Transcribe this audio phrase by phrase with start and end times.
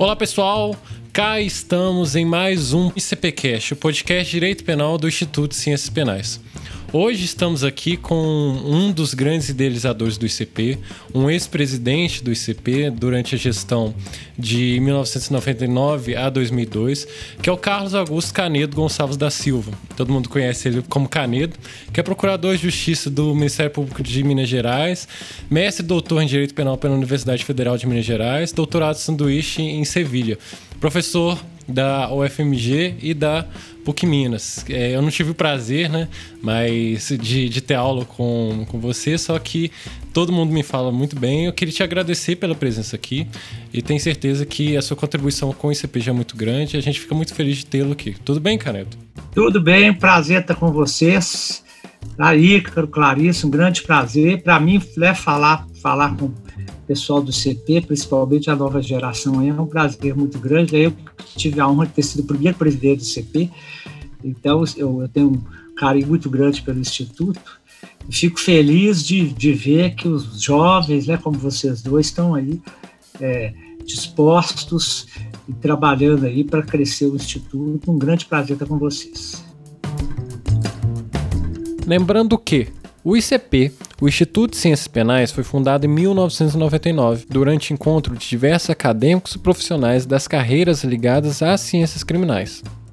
[0.00, 0.74] Olá pessoal,
[1.12, 6.40] cá estamos em mais um ICPcast, o podcast Direito Penal do Instituto de Ciências Penais.
[6.92, 10.76] Hoje estamos aqui com um dos grandes idealizadores do ICP,
[11.14, 13.94] um ex-presidente do ICP durante a gestão
[14.36, 17.06] de 1999 a 2002,
[17.40, 19.70] que é o Carlos Augusto Canedo Gonçalves da Silva.
[19.96, 21.56] Todo mundo conhece ele como Canedo,
[21.92, 25.06] que é procurador de Justiça do Ministério Público de Minas Gerais,
[25.48, 29.84] mestre e doutor em Direito Penal pela Universidade Federal de Minas Gerais, doutorado sanduíche em
[29.84, 30.36] Sevilha,
[30.80, 31.38] professor
[31.68, 33.46] da UFMG e da
[33.90, 34.64] PUC Minas.
[34.68, 36.08] É, eu não tive o prazer, né,
[36.42, 39.70] mas de, de ter aula com, com você, só que
[40.12, 41.46] todo mundo me fala muito bem.
[41.46, 43.26] Eu queria te agradecer pela presença aqui
[43.72, 47.00] e tenho certeza que a sua contribuição com o ICP é muito grande a gente
[47.00, 48.14] fica muito feliz de tê-lo aqui.
[48.24, 48.96] Tudo bem, Caneto?
[49.34, 51.62] Tudo bem, prazer estar com vocês.
[52.18, 54.42] Aí, Clarice, um grande prazer.
[54.42, 56.32] Para mim, é falar, falar com
[56.90, 60.76] pessoal do CP, principalmente a nova geração, é um prazer muito grande.
[60.76, 60.92] Eu
[61.36, 63.48] tive a honra de ter sido o primeiro presidente do CP,
[64.22, 67.40] então eu, eu tenho um carinho muito grande pelo Instituto.
[68.08, 72.60] E fico feliz de, de ver que os jovens, né, como vocês dois, estão aí
[73.20, 73.52] é,
[73.84, 75.06] dispostos
[75.48, 77.90] e trabalhando aí para crescer o Instituto.
[77.90, 79.44] Um grande prazer estar com vocês.
[81.86, 82.68] Lembrando que
[83.02, 88.68] o ICP, o Instituto de Ciências Penais, foi fundado em 1999, durante encontro de diversos
[88.70, 92.62] acadêmicos e profissionais das carreiras ligadas às ciências criminais.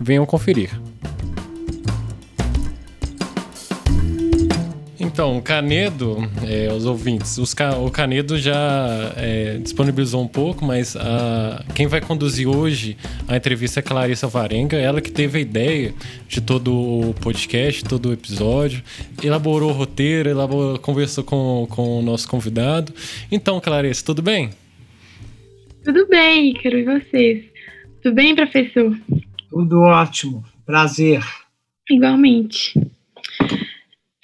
[0.00, 0.70] Venham conferir.
[5.14, 10.96] Então, o Canedo, é, os ouvintes, os, o Canedo já é, disponibilizou um pouco, mas
[10.96, 12.96] a, quem vai conduzir hoje
[13.28, 15.94] a entrevista é Clarissa Varenga, ela que teve a ideia
[16.26, 18.82] de todo o podcast, todo o episódio,
[19.22, 22.92] elaborou o roteiro, elaborou, conversou com, com o nosso convidado.
[23.30, 24.50] Então, Clarissa, tudo bem?
[25.84, 27.44] Tudo bem, Ícaro, e vocês?
[28.02, 28.96] Tudo bem, professor?
[29.54, 31.22] Tudo ótimo, prazer.
[31.88, 32.72] Igualmente.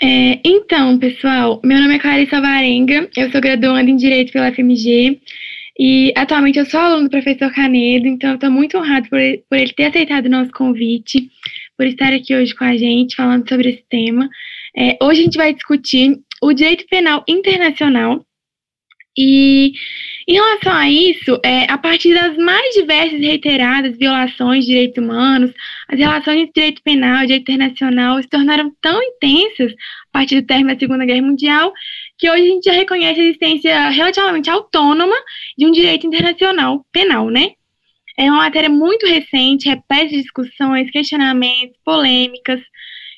[0.02, 5.20] É, então, pessoal, meu nome é Clarissa Varenga, eu sou graduanda em Direito pela FMG
[5.78, 9.72] e atualmente eu sou aluno do professor Canedo, então estou muito honrado por por ele
[9.72, 11.30] ter aceitado o nosso convite,
[11.78, 14.28] por estar aqui hoje com a gente falando sobre esse tema.
[14.76, 18.26] É, hoje a gente vai discutir o direito penal internacional
[19.16, 19.74] e
[20.30, 25.02] em relação a isso, é, a partir das mais diversas e reiteradas violações de direitos
[25.02, 25.52] humanos,
[25.88, 30.46] as relações entre direito penal e direito internacional se tornaram tão intensas a partir do
[30.46, 31.72] término da Segunda Guerra Mundial
[32.16, 35.16] que hoje a gente já reconhece a existência relativamente autônoma
[35.58, 37.48] de um direito internacional penal, né?
[38.16, 42.60] É uma matéria muito recente, repete discussões, questionamentos, polêmicas,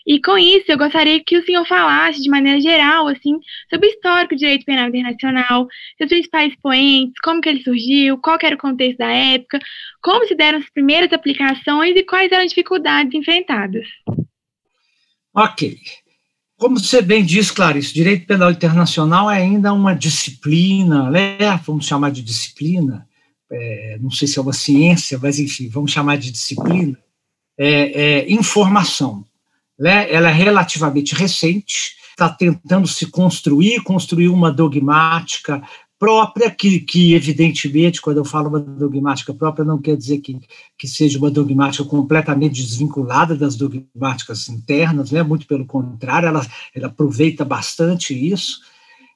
[0.07, 3.39] e com isso, eu gostaria que o senhor falasse de maneira geral, assim,
[3.71, 8.39] sobre o histórico do direito penal internacional, seus principais expoentes, como que ele surgiu, qual
[8.43, 9.61] era o contexto da época,
[10.03, 13.87] como se deram as primeiras aplicações e quais eram as dificuldades enfrentadas.
[15.35, 15.79] Ok.
[16.57, 21.37] Como você bem disse, Clarice, direito penal internacional é ainda uma disciplina, né?
[21.65, 23.07] vamos chamar de disciplina,
[23.51, 26.99] é, não sei se é uma ciência, mas enfim, vamos chamar de disciplina,
[27.59, 29.25] é, é informação
[29.83, 35.61] né, ela é relativamente recente, está tentando se construir, construir uma dogmática
[35.99, 40.39] própria, que, que evidentemente, quando eu falo uma dogmática própria, não quer dizer que,
[40.79, 46.87] que seja uma dogmática completamente desvinculada das dogmáticas internas, né, muito pelo contrário, ela, ela
[46.87, 48.61] aproveita bastante isso,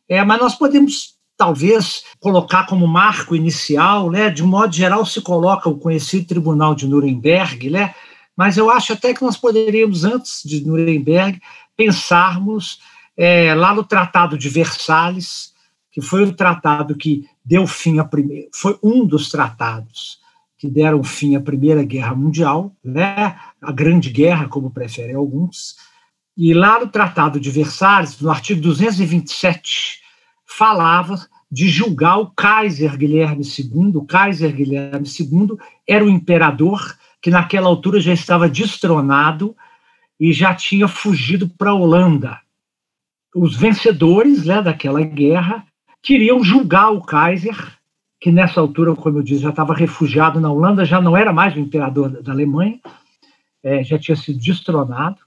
[0.08, 5.68] é, mas nós podemos talvez colocar como marco inicial, né, de modo geral se coloca
[5.68, 7.94] o conhecido Tribunal de Nuremberg, né,
[8.36, 11.40] mas eu acho até que nós poderíamos, antes de Nuremberg,
[11.76, 12.80] pensarmos
[13.16, 15.54] é, lá no Tratado de Versalhes,
[15.90, 20.20] que foi o tratado que deu fim a primeira, foi um dos tratados
[20.58, 25.76] que deram fim à Primeira Guerra Mundial, né, a Grande Guerra, como preferem alguns.
[26.36, 30.00] E lá no Tratado de Versalhes, no artigo 227,
[30.46, 33.96] falava de julgar o Kaiser Guilherme II.
[33.96, 35.56] O Kaiser Guilherme II
[35.86, 39.56] era o imperador que naquela altura já estava destronado
[40.18, 42.40] e já tinha fugido para a Holanda.
[43.34, 45.64] Os vencedores né, daquela guerra
[46.02, 47.56] queriam julgar o Kaiser,
[48.20, 51.54] que nessa altura, como eu disse, já estava refugiado na Holanda, já não era mais
[51.54, 52.80] o imperador da Alemanha,
[53.62, 55.18] é, já tinha sido destronado.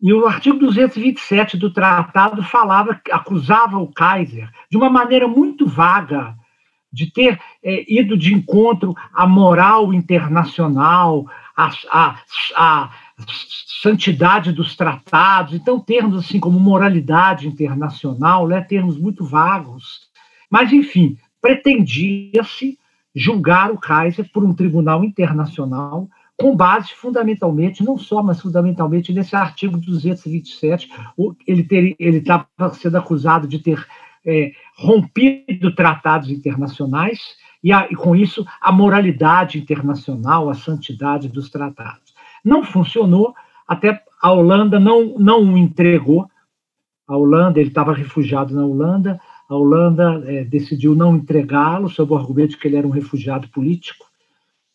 [0.00, 6.36] E o artigo 227 do tratado falava, acusava o Kaiser de uma maneira muito vaga
[6.96, 12.18] de ter é, ido de encontro à moral internacional, à, à,
[12.56, 12.90] à,
[13.82, 15.52] santidade dos tratados.
[15.52, 20.08] Então, termos assim como moralidade internacional, né, termos muito vagos.
[20.50, 22.78] Mas, enfim, pretendia-se
[23.14, 26.08] julgar o Kaiser por um tribunal internacional
[26.38, 30.90] com base fundamentalmente, não só, mas fundamentalmente nesse artigo 227,
[31.46, 33.86] ele estava sendo acusado de ter
[34.26, 41.48] é, rompido tratados internacionais e, a, e, com isso, a moralidade internacional, a santidade dos
[41.48, 42.14] tratados.
[42.44, 43.34] Não funcionou,
[43.66, 46.28] até a Holanda não, não o entregou.
[47.08, 52.16] A Holanda, ele estava refugiado na Holanda, a Holanda é, decidiu não entregá-lo, sob o
[52.16, 54.06] argumento de que ele era um refugiado político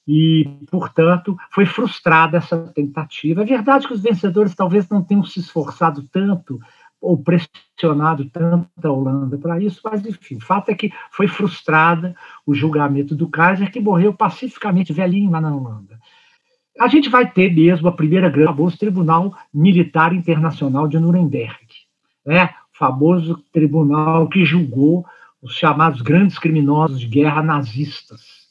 [0.07, 3.43] e, portanto, foi frustrada essa tentativa.
[3.43, 6.59] É verdade que os vencedores talvez não tenham se esforçado tanto
[7.01, 12.15] ou pressionado tanto a Holanda para isso, mas, enfim, o fato é que foi frustrada
[12.45, 15.99] o julgamento do Kaiser, que morreu pacificamente, velhinho lá na Holanda.
[16.79, 21.67] A gente vai ter mesmo a primeira grande, famoso Tribunal Militar Internacional de Nuremberg,
[22.25, 22.53] né?
[22.73, 25.05] o famoso tribunal que julgou
[25.41, 28.41] os chamados grandes criminosos de guerra nazistas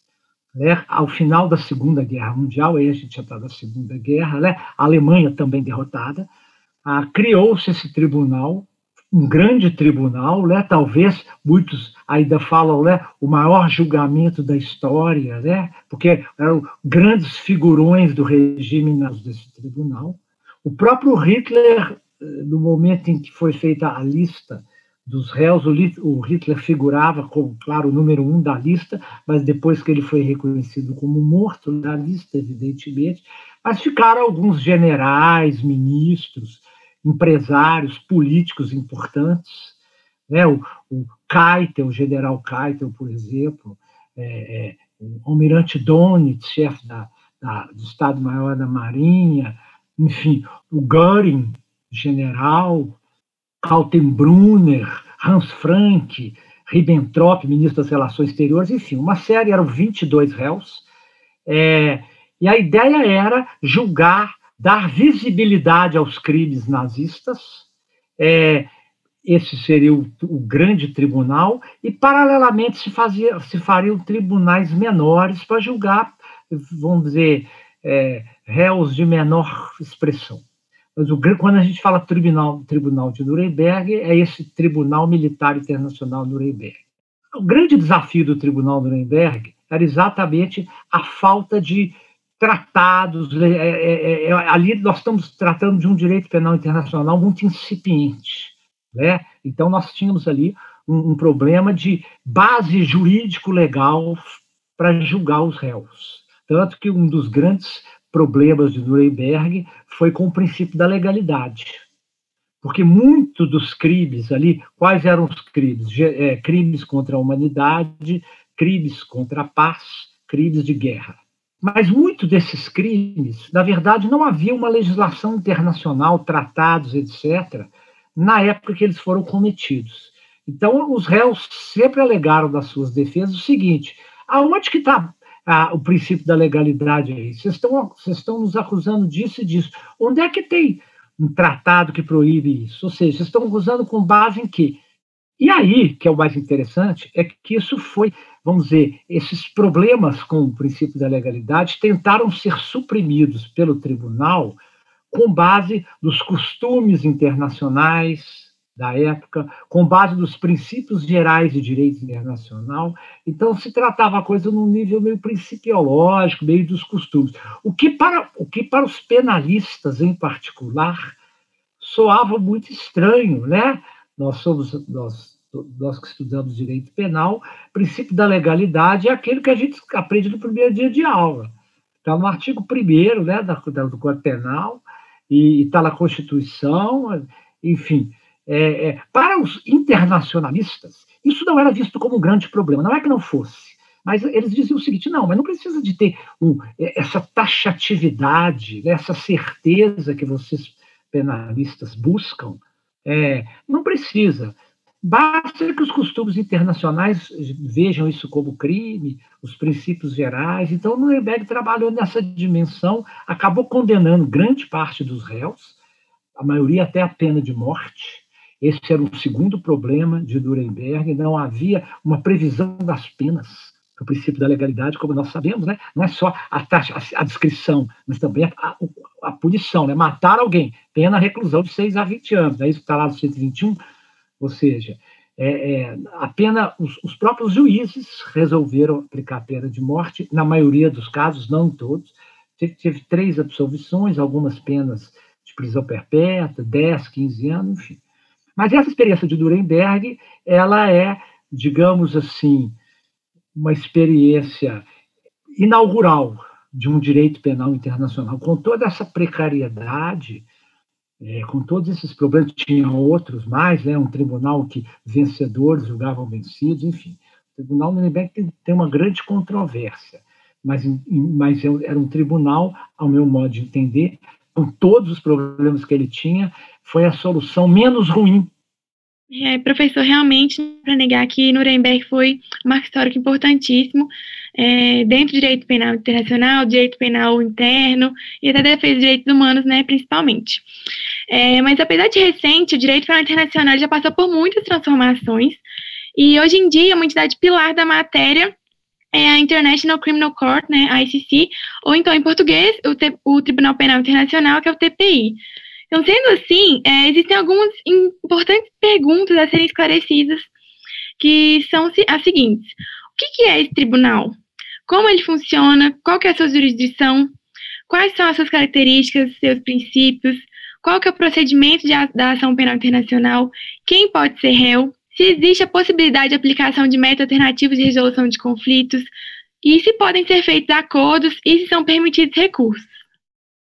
[0.55, 4.41] né, ao final da Segunda Guerra Mundial, aí a gente já está na Segunda Guerra,
[4.41, 6.29] né, a Alemanha também derrotada,
[6.85, 8.67] ah, criou-se esse tribunal,
[9.13, 15.71] um grande tribunal, né, talvez muitos ainda falam né, o maior julgamento da história, né,
[15.89, 20.17] porque eram grandes figurões do regime desse tribunal.
[20.63, 24.63] O próprio Hitler, eh, no momento em que foi feita a lista
[25.05, 29.91] dos réus, o Hitler figurava como, claro, o número um da lista, mas depois que
[29.91, 33.25] ele foi reconhecido como morto da lista, evidentemente,
[33.65, 36.60] mas ficaram alguns generais, ministros,
[37.05, 39.75] empresários, políticos importantes,
[40.29, 40.47] né?
[40.47, 40.61] o,
[40.91, 43.77] o Keitel, o general Keitel, por exemplo,
[44.17, 47.09] é, é, o almirante Donitz, chefe da,
[47.41, 49.59] da, do Estado-Maior da Marinha,
[49.99, 51.53] enfim, o Göring,
[51.91, 52.99] general,
[53.63, 54.89] Kaltenbrunner,
[55.25, 56.35] Hans Frank,
[56.67, 60.85] Ribbentrop, ministro das Relações Exteriores, enfim, uma série, eram 22 réus,
[61.47, 62.03] é,
[62.41, 67.41] e a ideia era julgar, dar visibilidade aos crimes nazistas,
[68.19, 68.67] é,
[69.25, 75.61] esse seria o, o, grande tribunal, e paralelamente se, fazia, se fariam tribunais menores para
[75.61, 76.13] julgar,
[76.79, 77.49] vamos dizer,
[77.83, 80.39] é, réus de menor expressão.
[80.95, 86.27] Mas o, quando a gente fala tribunal, tribunal de Nuremberg, é esse Tribunal Militar Internacional
[86.27, 86.77] Nuremberg.
[87.35, 91.95] O grande desafio do Tribunal Nuremberg era exatamente a falta de
[92.41, 93.31] tratados.
[93.41, 98.49] É, é, é, é, ali nós estamos tratando de um direito penal internacional muito incipiente.
[98.93, 99.21] Né?
[99.45, 100.57] Então, nós tínhamos ali
[100.89, 104.19] um, um problema de base jurídico-legal
[104.77, 106.25] para julgar os réus.
[106.49, 111.75] Tanto que um dos grandes problemas de Nuremberg foi com o princípio da legalidade.
[112.63, 115.89] Porque muito dos crimes ali, quais eram os crimes?
[116.01, 118.23] É, crimes contra a humanidade,
[118.57, 119.83] crimes contra a paz,
[120.27, 121.17] crimes de guerra.
[121.61, 127.67] Mas muito desses crimes, na verdade, não havia uma legislação internacional, tratados, etc.,
[128.17, 130.11] na época que eles foram cometidos.
[130.49, 133.95] Então, os réus sempre alegaram nas suas defesas o seguinte:
[134.27, 135.15] aonde que está
[135.45, 137.31] ah, o princípio da legalidade aí.
[137.31, 139.71] Estão, vocês estão nos acusando disso e disso.
[139.99, 140.81] Onde é que tem
[141.19, 142.87] um tratado que proíbe isso?
[142.87, 144.79] Ou seja, vocês estão acusando com base em quê?
[145.41, 148.13] E aí, que é o mais interessante, é que isso foi,
[148.45, 154.55] vamos dizer, esses problemas com o princípio da legalidade tentaram ser suprimidos pelo tribunal
[155.11, 162.95] com base nos costumes internacionais, da época, com base nos princípios gerais de direito internacional.
[163.27, 167.33] Então, se tratava a coisa num nível meio principiológico, meio dos costumes.
[167.63, 171.15] O que para, o que para os penalistas, em particular,
[171.79, 173.83] soava muito estranho, né?
[174.17, 175.30] Nós somos, nós
[175.79, 177.37] nós que estudamos direito penal,
[177.69, 181.51] o princípio da legalidade é aquele que a gente aprende no primeiro dia de aula.
[181.99, 184.83] Está no artigo 1 né, do Código Penal,
[185.31, 187.27] e está na Constituição,
[187.63, 188.11] enfim.
[188.47, 192.83] É, é, para os internacionalistas, isso não era visto como um grande problema.
[192.83, 195.95] Não é que não fosse, mas eles diziam o seguinte: não, mas não precisa de
[195.95, 200.75] ter um, é, essa taxatividade, né, essa certeza que vocês
[201.13, 202.59] penalistas buscam.
[203.05, 204.55] É, não precisa.
[205.03, 210.71] Basta que os costumes internacionais vejam isso como crime, os princípios gerais.
[210.71, 215.75] Então, Nuremberg trabalhou nessa dimensão, acabou condenando grande parte dos réus,
[216.37, 218.05] a maioria até a pena de morte.
[218.61, 223.49] Esse era o segundo problema de Nuremberg, não havia uma previsão das penas.
[223.99, 225.79] O princípio da legalidade, como nós sabemos, né?
[225.95, 228.77] não é só a, taxa, a, descrição, mas também a,
[229.23, 229.87] a, punição.
[229.87, 229.95] Né?
[229.95, 232.61] Matar alguém, pena reclusão de 6 a 20 anos.
[232.63, 233.77] É isso que está lá no 121
[234.41, 234.99] ou seja,
[235.37, 240.45] é, é, a pena, os, os, próprios juízes resolveram aplicar a pena de morte, na
[240.45, 242.13] maioria dos casos, não em todos.
[242.59, 245.13] Teve, teve três absolvições, algumas penas
[245.45, 247.99] de prisão perpétua, 10, 15 anos, enfim.
[248.57, 251.19] Mas essa experiência de Nuremberg, ela é,
[251.51, 252.73] digamos assim,
[253.55, 254.85] uma experiência
[255.57, 256.37] inaugural
[256.73, 260.45] de um direito penal internacional, com toda essa precariedade,
[261.23, 266.83] é, com todos esses problemas, tinha outros mais, né, um tribunal que vencedores julgavam vencidos,
[266.83, 267.19] enfim.
[267.53, 270.21] O tribunal Nuremberg tem, tem uma grande controvérsia,
[270.65, 274.19] mas, mas é era um tribunal, ao meu modo de entender,
[274.55, 278.51] com todos os problemas que ele tinha, foi a solução menos ruim
[279.33, 284.09] é, professor, realmente, para negar que Nuremberg foi um marco histórico importantíssimo
[284.57, 289.65] é, dentro do direito penal internacional, direito penal interno e até defesa dos direitos humanos,
[289.65, 290.61] né, principalmente.
[291.29, 295.55] É, mas apesar de recente, o direito penal internacional já passou por muitas transformações
[296.17, 298.55] e hoje em dia uma entidade pilar da matéria
[299.13, 301.49] é a International Criminal Court, né, a ICC,
[301.85, 302.77] ou então em português
[303.25, 305.35] o, o Tribunal Penal Internacional, que é o TPI.
[305.93, 310.41] Então, sendo assim, é, existem algumas importantes perguntas a serem esclarecidas,
[311.19, 312.71] que são as seguintes.
[313.13, 314.31] O que, que é esse tribunal?
[314.87, 315.99] Como ele funciona?
[316.05, 317.29] Qual que é a sua jurisdição?
[317.89, 320.37] Quais são as suas características, seus princípios?
[320.81, 323.51] Qual que é o procedimento de, da ação penal internacional?
[323.85, 324.95] Quem pode ser réu?
[325.17, 329.03] Se existe a possibilidade de aplicação de métodos alternativos de resolução de conflitos?
[329.63, 332.90] E se podem ser feitos acordos e se são permitidos recursos?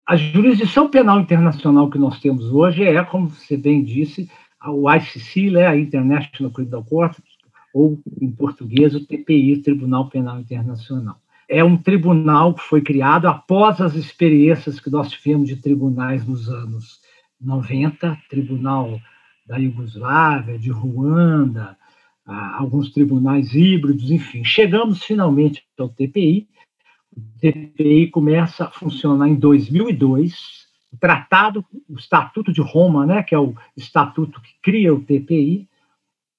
[0.07, 4.31] A jurisdição penal internacional que nós temos hoje é, como você bem disse,
[4.65, 7.19] o ICC, né, a International Criminal Court,
[7.75, 11.21] ou em português o TPI, Tribunal Penal Internacional.
[11.49, 16.49] É um tribunal que foi criado após as experiências que nós tivemos de tribunais nos
[16.49, 17.01] anos
[17.41, 19.01] 90, tribunal
[19.45, 21.77] da Iugoslávia, de Ruanda,
[22.27, 24.45] alguns tribunais híbridos, enfim.
[24.45, 26.49] Chegamos finalmente ao TPI,
[27.41, 30.67] TPI começa a funcionar em 2002.
[30.93, 35.69] O tratado, o Estatuto de Roma, né, que é o estatuto que cria o TPI,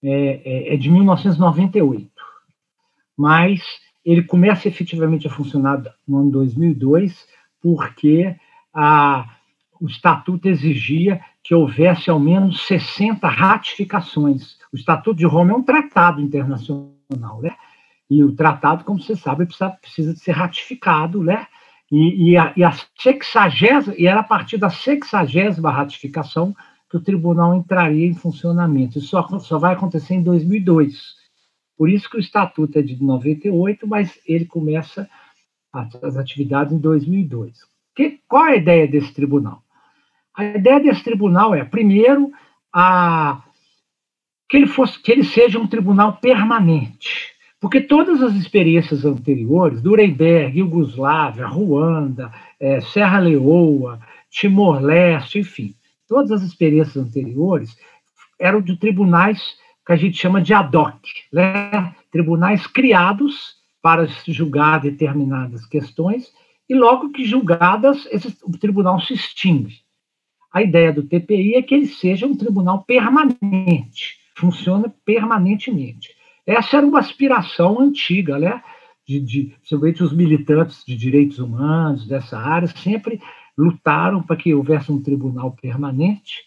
[0.03, 2.09] é, é, é de 1998.
[3.15, 3.61] Mas
[4.05, 7.27] ele começa efetivamente a funcionar no ano 2002
[7.61, 8.35] porque
[8.73, 9.27] a,
[9.81, 14.57] o estatuto exigia que houvesse ao menos 60 ratificações.
[14.71, 17.55] O Estatuto de Roma é um tratado internacional, né?
[18.09, 21.47] E o tratado, como você sabe, precisa, precisa de ser ratificado, né?
[21.91, 26.55] E, e, a, e, a sexagésima, e era a partir da sexagésima ratificação
[26.89, 28.97] que o tribunal entraria em funcionamento.
[28.97, 31.15] Isso só, só vai acontecer em 2002.
[31.77, 35.09] Por isso que o estatuto é de 98, mas ele começa
[35.71, 37.59] as, as atividades em 2002.
[37.95, 39.63] Que, qual a ideia desse tribunal?
[40.35, 42.31] A ideia desse tribunal é, primeiro,
[42.73, 43.43] a,
[44.49, 47.36] que, ele fosse, que ele seja um tribunal permanente.
[47.59, 53.99] Porque todas as experiências anteriores, Nuremberg, Iugoslávia, Ruanda, é, Serra Leoa,
[54.29, 55.73] Timor-Leste, enfim,
[56.07, 57.75] todas as experiências anteriores
[58.39, 60.99] eram de tribunais que a gente chama de ad hoc,
[61.31, 61.95] né?
[62.11, 66.31] tribunais criados para julgar determinadas questões
[66.69, 69.77] e logo que julgadas, esse, o tribunal se extingue.
[70.51, 76.16] A ideia do TPI é que ele seja um tribunal permanente, funciona permanentemente.
[76.47, 78.63] Essa era uma aspiração antiga, né?
[79.05, 83.21] De, de, principalmente os militantes de direitos humanos dessa área sempre
[83.57, 86.45] lutaram para que houvesse um tribunal permanente,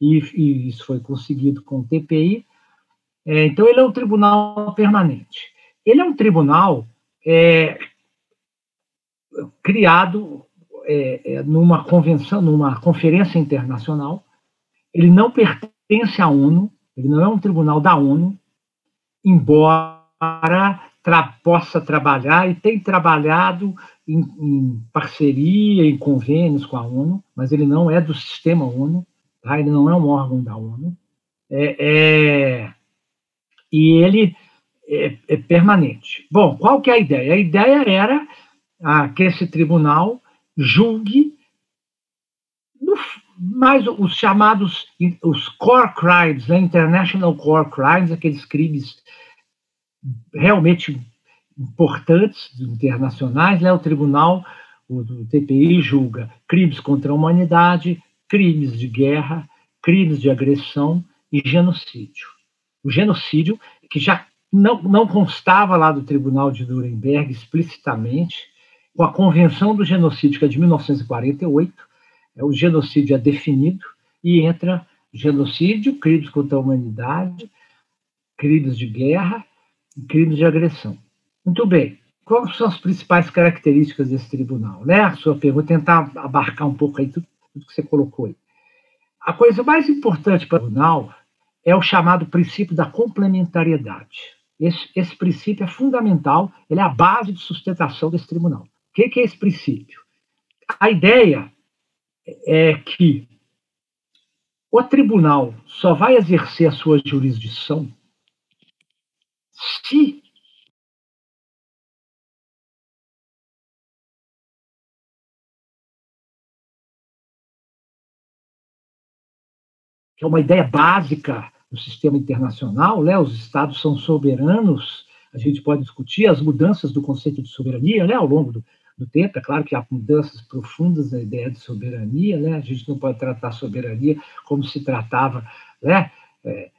[0.00, 2.46] e, e isso foi conseguido com o TPI.
[3.26, 5.52] É, então, ele é um tribunal permanente.
[5.84, 6.86] Ele é um tribunal
[7.26, 7.78] é,
[9.62, 10.46] criado
[10.86, 14.24] é, é numa convenção, numa conferência internacional.
[14.92, 18.38] Ele não pertence à ONU, Ele não é um tribunal da ONU,
[19.24, 23.74] embora tra possa trabalhar e tem trabalhado
[24.08, 29.06] em, em, parceria, em convênios com a ONU, mas ele não é do sistema ONU,
[29.42, 29.60] tá?
[29.60, 30.96] ele não é um órgão da ONU.
[31.50, 32.74] É, é,
[33.70, 34.34] e ele
[34.88, 36.26] é, é, permanente.
[36.30, 37.34] Bom, qual que é a ideia?
[37.34, 38.26] A ideia era
[38.82, 40.22] ah, que esse tribunal
[40.56, 41.34] julgue
[42.80, 42.94] no,
[43.38, 44.86] mais os chamados
[45.22, 49.02] os core crimes, né, international core crimes, aqueles crimes
[50.34, 51.00] realmente
[51.58, 54.44] importantes internacionais, né, o tribunal
[54.88, 59.48] o do TPI julga crimes contra a humanidade, crimes de guerra,
[59.82, 62.26] crimes de agressão e genocídio.
[62.82, 63.58] O genocídio,
[63.90, 68.36] que já não, não constava lá do Tribunal de Nuremberg explicitamente,
[68.94, 71.72] com a Convenção do Genocídio, que é de 1948,
[72.36, 73.84] é, o genocídio é definido
[74.22, 77.50] e entra genocídio, crimes contra a humanidade,
[78.36, 79.44] crimes de guerra
[80.08, 80.98] crimes de agressão.
[81.44, 81.98] Muito bem.
[82.24, 84.84] Quais são as principais características desse tribunal?
[84.84, 85.00] Né?
[85.00, 88.36] A sua pergunta, tentar abarcar um pouco aí tudo, tudo que você colocou aí.
[89.20, 91.14] A coisa mais importante para o tribunal
[91.64, 94.34] é o chamado princípio da complementariedade.
[94.58, 98.62] Esse, esse princípio é fundamental, ele é a base de sustentação desse tribunal.
[98.62, 100.00] O que, que é esse princípio?
[100.78, 101.50] A ideia
[102.46, 103.28] é que
[104.70, 107.88] o tribunal só vai exercer a sua jurisdição
[120.16, 123.18] que é uma ideia básica do sistema internacional, né?
[123.18, 128.14] os estados são soberanos, a gente pode discutir as mudanças do conceito de soberania né?
[128.14, 128.64] ao longo do,
[128.96, 129.38] do tempo.
[129.38, 132.56] É claro que há mudanças profundas na ideia de soberania, né?
[132.56, 135.44] A gente não pode tratar soberania como se tratava,
[135.82, 136.12] né?
[136.44, 136.70] É,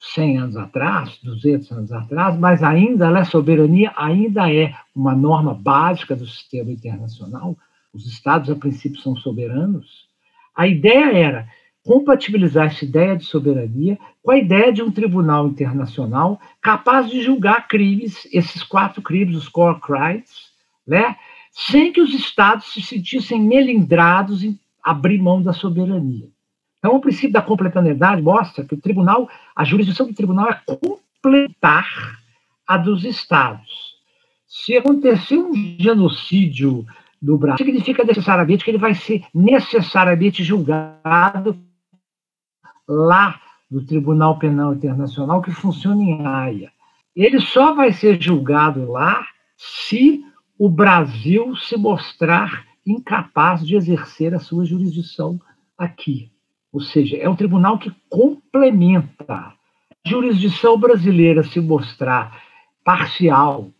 [0.00, 5.52] 100 anos atrás, 200 anos atrás, mas ainda a né, soberania ainda é uma norma
[5.52, 7.56] básica do sistema internacional.
[7.92, 10.08] Os estados, a princípio, são soberanos.
[10.56, 11.48] A ideia era
[11.84, 17.68] compatibilizar essa ideia de soberania com a ideia de um tribunal internacional capaz de julgar
[17.68, 20.50] crimes, esses quatro crimes, os core crimes,
[20.86, 21.16] né?
[21.50, 26.28] sem que os estados se sentissem melindrados em abrir mão da soberania.
[26.80, 31.86] Então, o princípio da complementariedade mostra que o tribunal, a jurisdição do tribunal é completar
[32.66, 33.94] a dos estados.
[34.46, 36.86] Se acontecer um genocídio
[37.20, 41.58] no Brasil, significa necessariamente que ele vai ser necessariamente julgado
[42.88, 43.38] lá
[43.70, 46.72] do Tribunal Penal Internacional, que funciona em Haia.
[47.14, 49.24] Ele só vai ser julgado lá
[49.56, 50.24] se
[50.58, 55.38] o Brasil se mostrar incapaz de exercer a sua jurisdição
[55.76, 56.29] aqui.
[56.72, 59.34] Ou seja, é um tribunal que complementa.
[59.34, 59.54] A
[60.06, 62.42] jurisdição brasileira se mostrar
[62.84, 63.70] parcial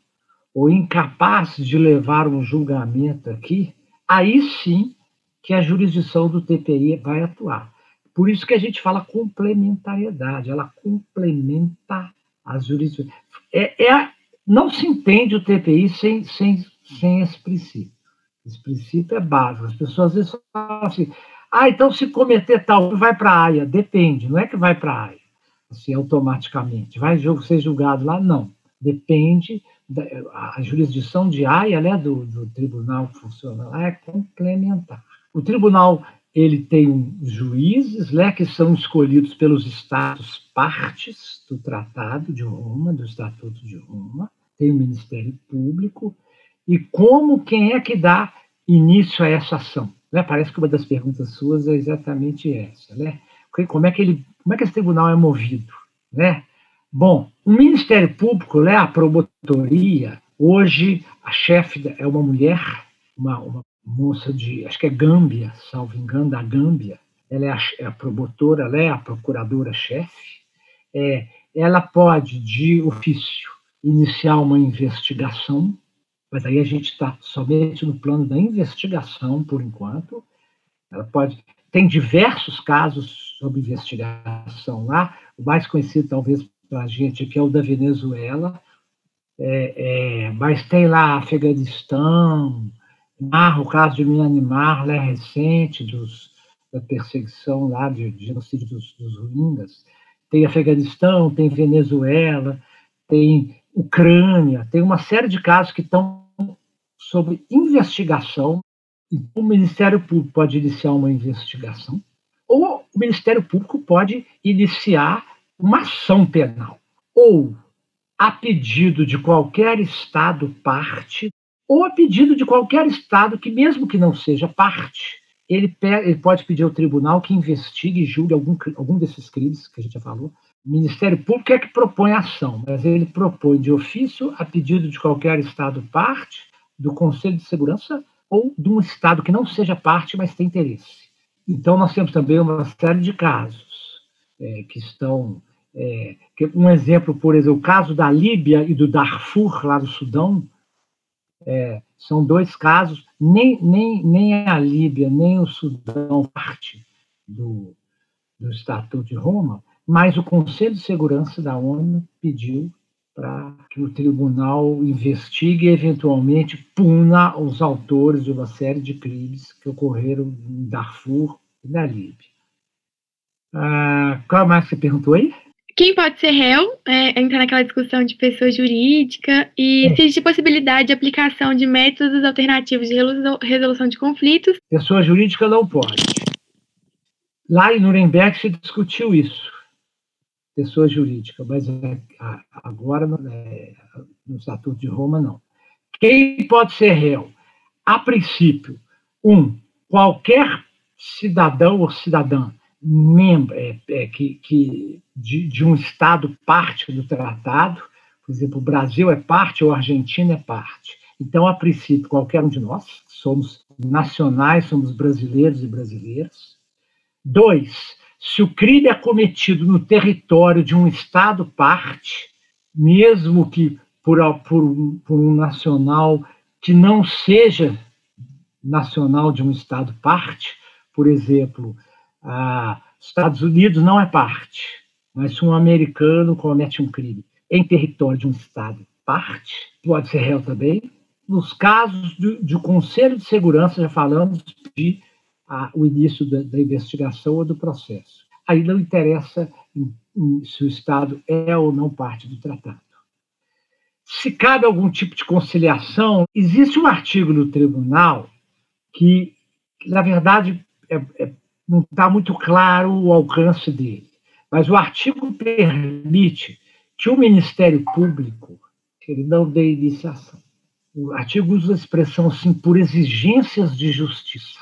[0.54, 3.74] ou incapaz de levar um julgamento aqui,
[4.06, 4.94] aí sim
[5.42, 7.72] que a jurisdição do TPI vai atuar.
[8.14, 12.12] Por isso que a gente fala complementariedade, ela complementa
[12.44, 13.08] as jurisdições.
[13.54, 14.10] É, é,
[14.46, 17.92] não se entende o TPI sem, sem, sem esse princípio.
[18.44, 19.66] Esse princípio é básico.
[19.66, 21.12] As pessoas às vezes falam assim:
[21.50, 23.66] ah, então se cometer tal, vai para a AIA.
[23.66, 25.18] Depende, não é que vai para a AIA,
[25.70, 26.98] assim, automaticamente.
[26.98, 28.20] Vai ser julgado lá?
[28.20, 28.50] Não.
[28.80, 29.62] Depende.
[29.88, 35.04] Da, a jurisdição de AIA, né, do, do tribunal que funciona lá, é complementar.
[35.34, 42.44] O tribunal ele tem juízes né, que são escolhidos pelos estados partes do Tratado de
[42.44, 46.14] Roma, do Estatuto de Roma, tem o Ministério Público,
[46.68, 48.32] e como quem é que dá
[48.68, 49.92] início a essa ação?
[50.12, 50.22] Né?
[50.22, 53.20] Parece que uma das perguntas suas é exatamente essa, né?
[53.68, 55.72] Como é que ele, como é que esse tribunal é movido,
[56.12, 56.44] né?
[56.92, 62.60] Bom, o Ministério Público, né, a promotoria, hoje a chefe é uma mulher,
[63.16, 66.98] uma, uma moça de, acho que é Gâmbia, salvo engano, da Gâmbia.
[67.30, 70.40] Ela é a, é a promotora, ela é a procuradora-chefe.
[70.92, 73.50] É, ela pode, de ofício,
[73.84, 75.72] iniciar uma investigação,
[76.30, 80.22] mas aí a gente está somente no plano da investigação, por enquanto.
[80.92, 81.44] Ela pode.
[81.70, 85.16] Tem diversos casos sobre investigação lá.
[85.36, 88.60] O mais conhecido, talvez, para a gente aqui é o da Venezuela,
[89.38, 92.70] é, é, mas tem lá Afeganistão,
[93.20, 96.30] narra o caso de Myanmar, né, recente, dos,
[96.72, 99.84] da perseguição lá, de, de genocídio dos, dos Rohingyas.
[100.30, 102.60] Tem Afeganistão, tem Venezuela,
[103.08, 106.19] tem Ucrânia, tem uma série de casos que estão
[107.00, 108.60] sob investigação.
[109.34, 112.00] O Ministério Público pode iniciar uma investigação,
[112.46, 115.26] ou o Ministério Público pode iniciar
[115.58, 116.78] uma ação penal,
[117.14, 117.56] ou
[118.16, 121.30] a pedido de qualquer Estado parte,
[121.66, 126.44] ou a pedido de qualquer Estado que, mesmo que não seja parte, ele, ele pode
[126.44, 130.00] pedir ao tribunal que investigue e julgue algum, algum desses crimes que a gente já
[130.00, 130.32] falou.
[130.64, 134.88] O Ministério Público é que propõe a ação, mas ele propõe de ofício, a pedido
[134.88, 136.49] de qualquer Estado parte,
[136.80, 141.10] do Conselho de Segurança ou de um Estado que não seja parte, mas tem interesse.
[141.46, 144.00] Então, nós temos também uma série de casos
[144.40, 145.42] é, que estão.
[145.74, 149.86] É, que um exemplo, por exemplo, o caso da Líbia e do Darfur, lá do
[149.86, 150.48] Sudão,
[151.46, 156.84] é, são dois casos, nem, nem, nem a Líbia, nem o Sudão parte
[157.26, 157.76] do,
[158.38, 162.72] do Estatuto de Roma, mas o Conselho de Segurança da ONU pediu
[163.20, 169.52] para que o tribunal investigue e, eventualmente, puna os autores de uma série de crimes
[169.52, 172.30] que ocorreram em Darfur e na Líbia.
[173.54, 175.34] Ah, qual mais você perguntou aí?
[175.76, 176.78] Quem pode ser réu?
[176.88, 179.94] É, entra naquela discussão de pessoa jurídica e é.
[179.94, 182.96] se existe possibilidade de aplicação de métodos alternativos de
[183.42, 184.58] resolução de conflitos.
[184.70, 186.02] Pessoa jurídica não pode.
[187.48, 189.59] Lá em Nuremberg se discutiu isso
[190.60, 192.00] pessoa jurídica, mas é,
[192.62, 193.72] agora é,
[194.26, 195.40] no Estatuto de Roma não.
[195.98, 197.30] Quem pode ser réu?
[197.84, 198.78] A princípio,
[199.24, 200.64] um, qualquer
[200.96, 207.82] cidadão ou cidadã membro é, é, que, que de, de, um Estado parte do tratado,
[208.24, 210.98] por exemplo, o Brasil é parte ou a Argentina é parte.
[211.20, 216.56] Então, a princípio, qualquer um de nós, somos nacionais, somos brasileiros e brasileiras.
[217.22, 222.28] Dois, se o crime é cometido no território de um Estado parte,
[222.74, 226.22] mesmo que por, por, um, por um nacional
[226.60, 227.78] que não seja
[228.62, 230.50] nacional de um Estado parte,
[230.94, 231.74] por exemplo,
[232.22, 234.66] a Estados Unidos não é parte,
[235.14, 240.18] mas se um americano comete um crime em território de um Estado parte, pode ser
[240.18, 240.92] réu também.
[241.26, 244.44] Nos casos de Conselho de Segurança, já falamos
[244.76, 245.02] de
[245.50, 248.24] a, o início da, da, investigação ou do processo.
[248.46, 252.80] Aí não interessa em, em, se o Estado é ou não parte do tratado.
[254.04, 258.30] Se cabe algum tipo de conciliação, existe um artigo no tribunal
[258.92, 259.34] que,
[259.86, 261.32] na verdade, é, é,
[261.68, 264.08] não está muito claro o alcance dele,
[264.50, 266.58] mas o artigo permite
[266.96, 268.60] que o Ministério Público
[269.08, 270.40] ele não dê iniciação.
[270.94, 274.58] O artigo usa a expressão assim, por exigências de justiça.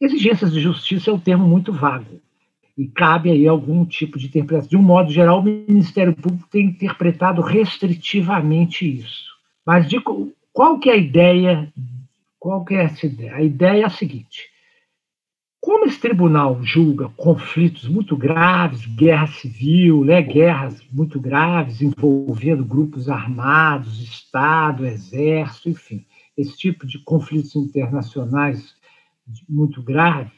[0.00, 2.20] Exigências de justiça é um termo muito vago
[2.76, 4.70] e cabe aí algum tipo de interpretação.
[4.70, 9.30] De um modo geral, o Ministério Público tem interpretado restritivamente isso.
[9.66, 10.00] Mas de,
[10.52, 11.72] qual que é a ideia?
[12.38, 13.34] Qual que é essa ideia?
[13.34, 14.48] A ideia é a seguinte:
[15.60, 23.10] como esse tribunal julga conflitos muito graves, guerra civil, né, guerras muito graves envolvendo grupos
[23.10, 28.74] armados, Estado, Exército, enfim, esse tipo de conflitos internacionais
[29.48, 30.32] muito graves,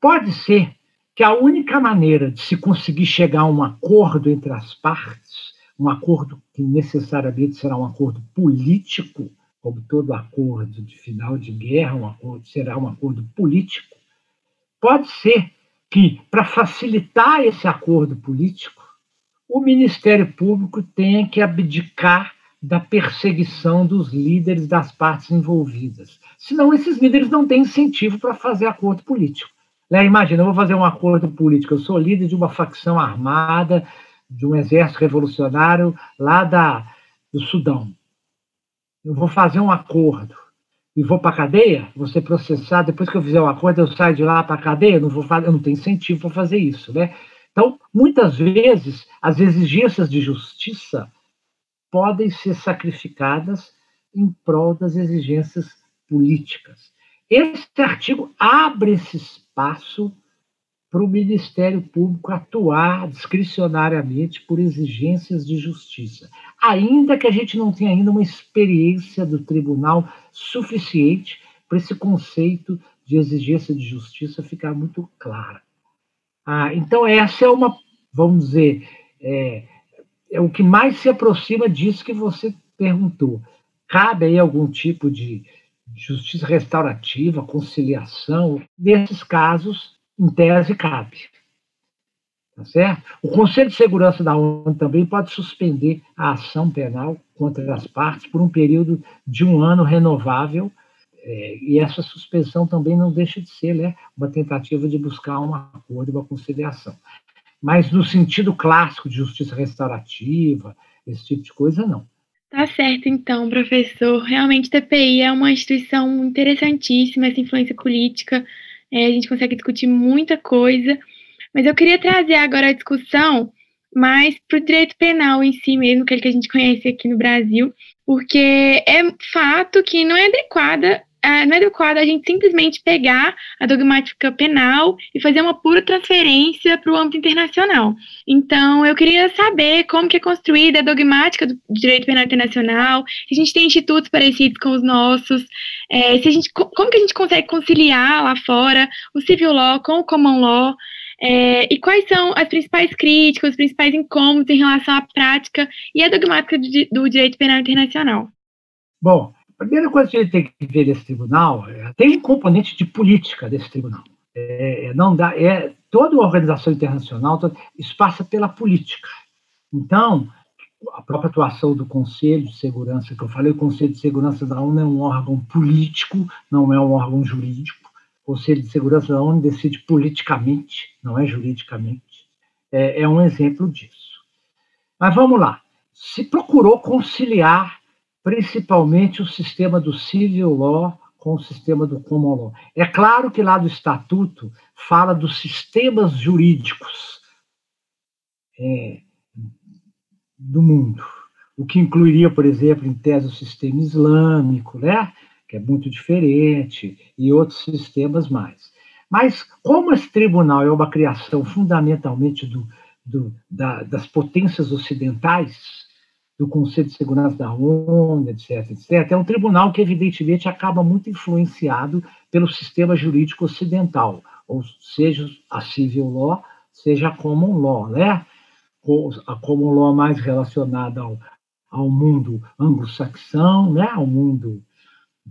[0.00, 0.74] pode ser
[1.14, 5.88] que a única maneira de se conseguir chegar a um acordo entre as partes, um
[5.88, 12.06] acordo que necessariamente será um acordo político, como todo acordo de final de guerra, um
[12.06, 13.96] acordo será um acordo político,
[14.80, 15.50] pode ser
[15.90, 18.82] que, para facilitar esse acordo político,
[19.48, 26.18] o Ministério Público tenha que abdicar da perseguição dos líderes das partes envolvidas.
[26.36, 29.50] Senão, esses líderes não têm incentivo para fazer acordo político.
[29.90, 30.04] Né?
[30.04, 33.86] Imagina, eu vou fazer um acordo político, eu sou líder de uma facção armada,
[34.28, 36.86] de um exército revolucionário lá da,
[37.32, 37.90] do Sudão.
[39.04, 40.34] Eu vou fazer um acordo
[40.96, 43.80] e vou para a cadeia, vou ser processado, depois que eu fizer o um acordo,
[43.80, 46.30] eu saio de lá para a cadeia, eu não, vou, eu não tenho incentivo para
[46.30, 46.92] fazer isso.
[46.92, 47.14] Né?
[47.52, 51.10] Então, muitas vezes, as exigências de justiça
[51.90, 53.72] podem ser sacrificadas
[54.14, 55.68] em prol das exigências
[56.08, 56.92] políticas.
[57.28, 60.12] Esse artigo abre esse espaço
[60.90, 66.30] para o Ministério Público atuar discricionariamente por exigências de justiça,
[66.62, 72.80] ainda que a gente não tenha ainda uma experiência do tribunal suficiente para esse conceito
[73.04, 75.60] de exigência de justiça ficar muito claro.
[76.46, 77.76] Ah, então, essa é uma,
[78.10, 78.88] vamos dizer,
[79.20, 79.64] é,
[80.30, 83.42] é o que mais se aproxima disso que você perguntou.
[83.88, 85.44] Cabe aí algum tipo de
[85.96, 88.62] justiça restaurativa, conciliação?
[88.78, 91.16] Nesses casos, em tese, cabe.
[92.54, 93.02] Tá certo?
[93.22, 98.26] O Conselho de Segurança da ONU também pode suspender a ação penal contra as partes
[98.26, 100.70] por um período de um ano renovável,
[101.22, 105.54] é, e essa suspensão também não deixa de ser né, uma tentativa de buscar um
[105.54, 106.96] acordo, uma conciliação.
[107.62, 112.06] Mas no sentido clássico de justiça restaurativa, esse tipo de coisa, não.
[112.50, 114.22] Tá certo, então, professor.
[114.22, 118.44] Realmente, TPI é uma instituição interessantíssima, essa influência política.
[118.90, 120.98] É, a gente consegue discutir muita coisa.
[121.54, 123.52] Mas eu queria trazer agora a discussão
[123.94, 127.16] mais para o direito penal em si mesmo, aquele que a gente conhece aqui no
[127.16, 127.72] Brasil,
[128.06, 133.36] porque é fato que não é adequada é, não é adequado a gente simplesmente pegar
[133.60, 137.94] a dogmática penal e fazer uma pura transferência para o âmbito internacional.
[138.26, 143.34] Então, eu queria saber como que é construída a dogmática do direito penal internacional, se
[143.34, 145.44] a gente tem institutos parecidos com os nossos,
[145.90, 149.80] é, se a gente, como que a gente consegue conciliar lá fora o civil law
[149.80, 150.74] com o common law,
[151.20, 156.02] é, e quais são as principais críticas, os principais incômodos em relação à prática e
[156.02, 158.28] à dogmática do, do direito penal internacional?
[159.02, 162.20] Bom, a primeira coisa que a gente tem que ver desse tribunal é, tem um
[162.20, 164.04] componente de política desse tribunal.
[164.34, 167.40] É, é não dá, é toda organização internacional
[167.76, 169.08] isso passa pela política.
[169.72, 170.28] Então,
[170.94, 174.60] a própria atuação do Conselho de Segurança, que eu falei, o Conselho de Segurança da
[174.60, 177.90] ONU é um órgão político, não é um órgão jurídico.
[178.22, 182.28] O Conselho de Segurança da ONU decide politicamente, não é juridicamente.
[182.70, 184.18] É, é um exemplo disso.
[185.00, 185.60] Mas vamos lá.
[185.92, 187.78] Se procurou conciliar
[188.28, 192.52] principalmente o sistema do civil law com o sistema do common law.
[192.76, 197.22] É claro que lá do estatuto fala dos sistemas jurídicos
[198.60, 199.00] é,
[200.38, 201.02] do mundo,
[201.56, 205.10] o que incluiria, por exemplo, em tese o sistema islâmico, né?
[205.48, 208.70] que é muito diferente, e outros sistemas mais.
[209.08, 212.68] Mas, como esse tribunal é uma criação fundamentalmente do,
[213.06, 215.87] do, da, das potências ocidentais,
[216.38, 221.10] do Conselho de Segurança da ONU, etc., etc., é um tribunal que, evidentemente, acaba muito
[221.10, 228.24] influenciado pelo sistema jurídico ocidental, ou seja, a civil law, seja a common law, né?
[229.26, 231.18] A common law mais relacionada ao,
[231.70, 233.88] ao mundo anglo-saxão, né?
[233.92, 234.62] ao mundo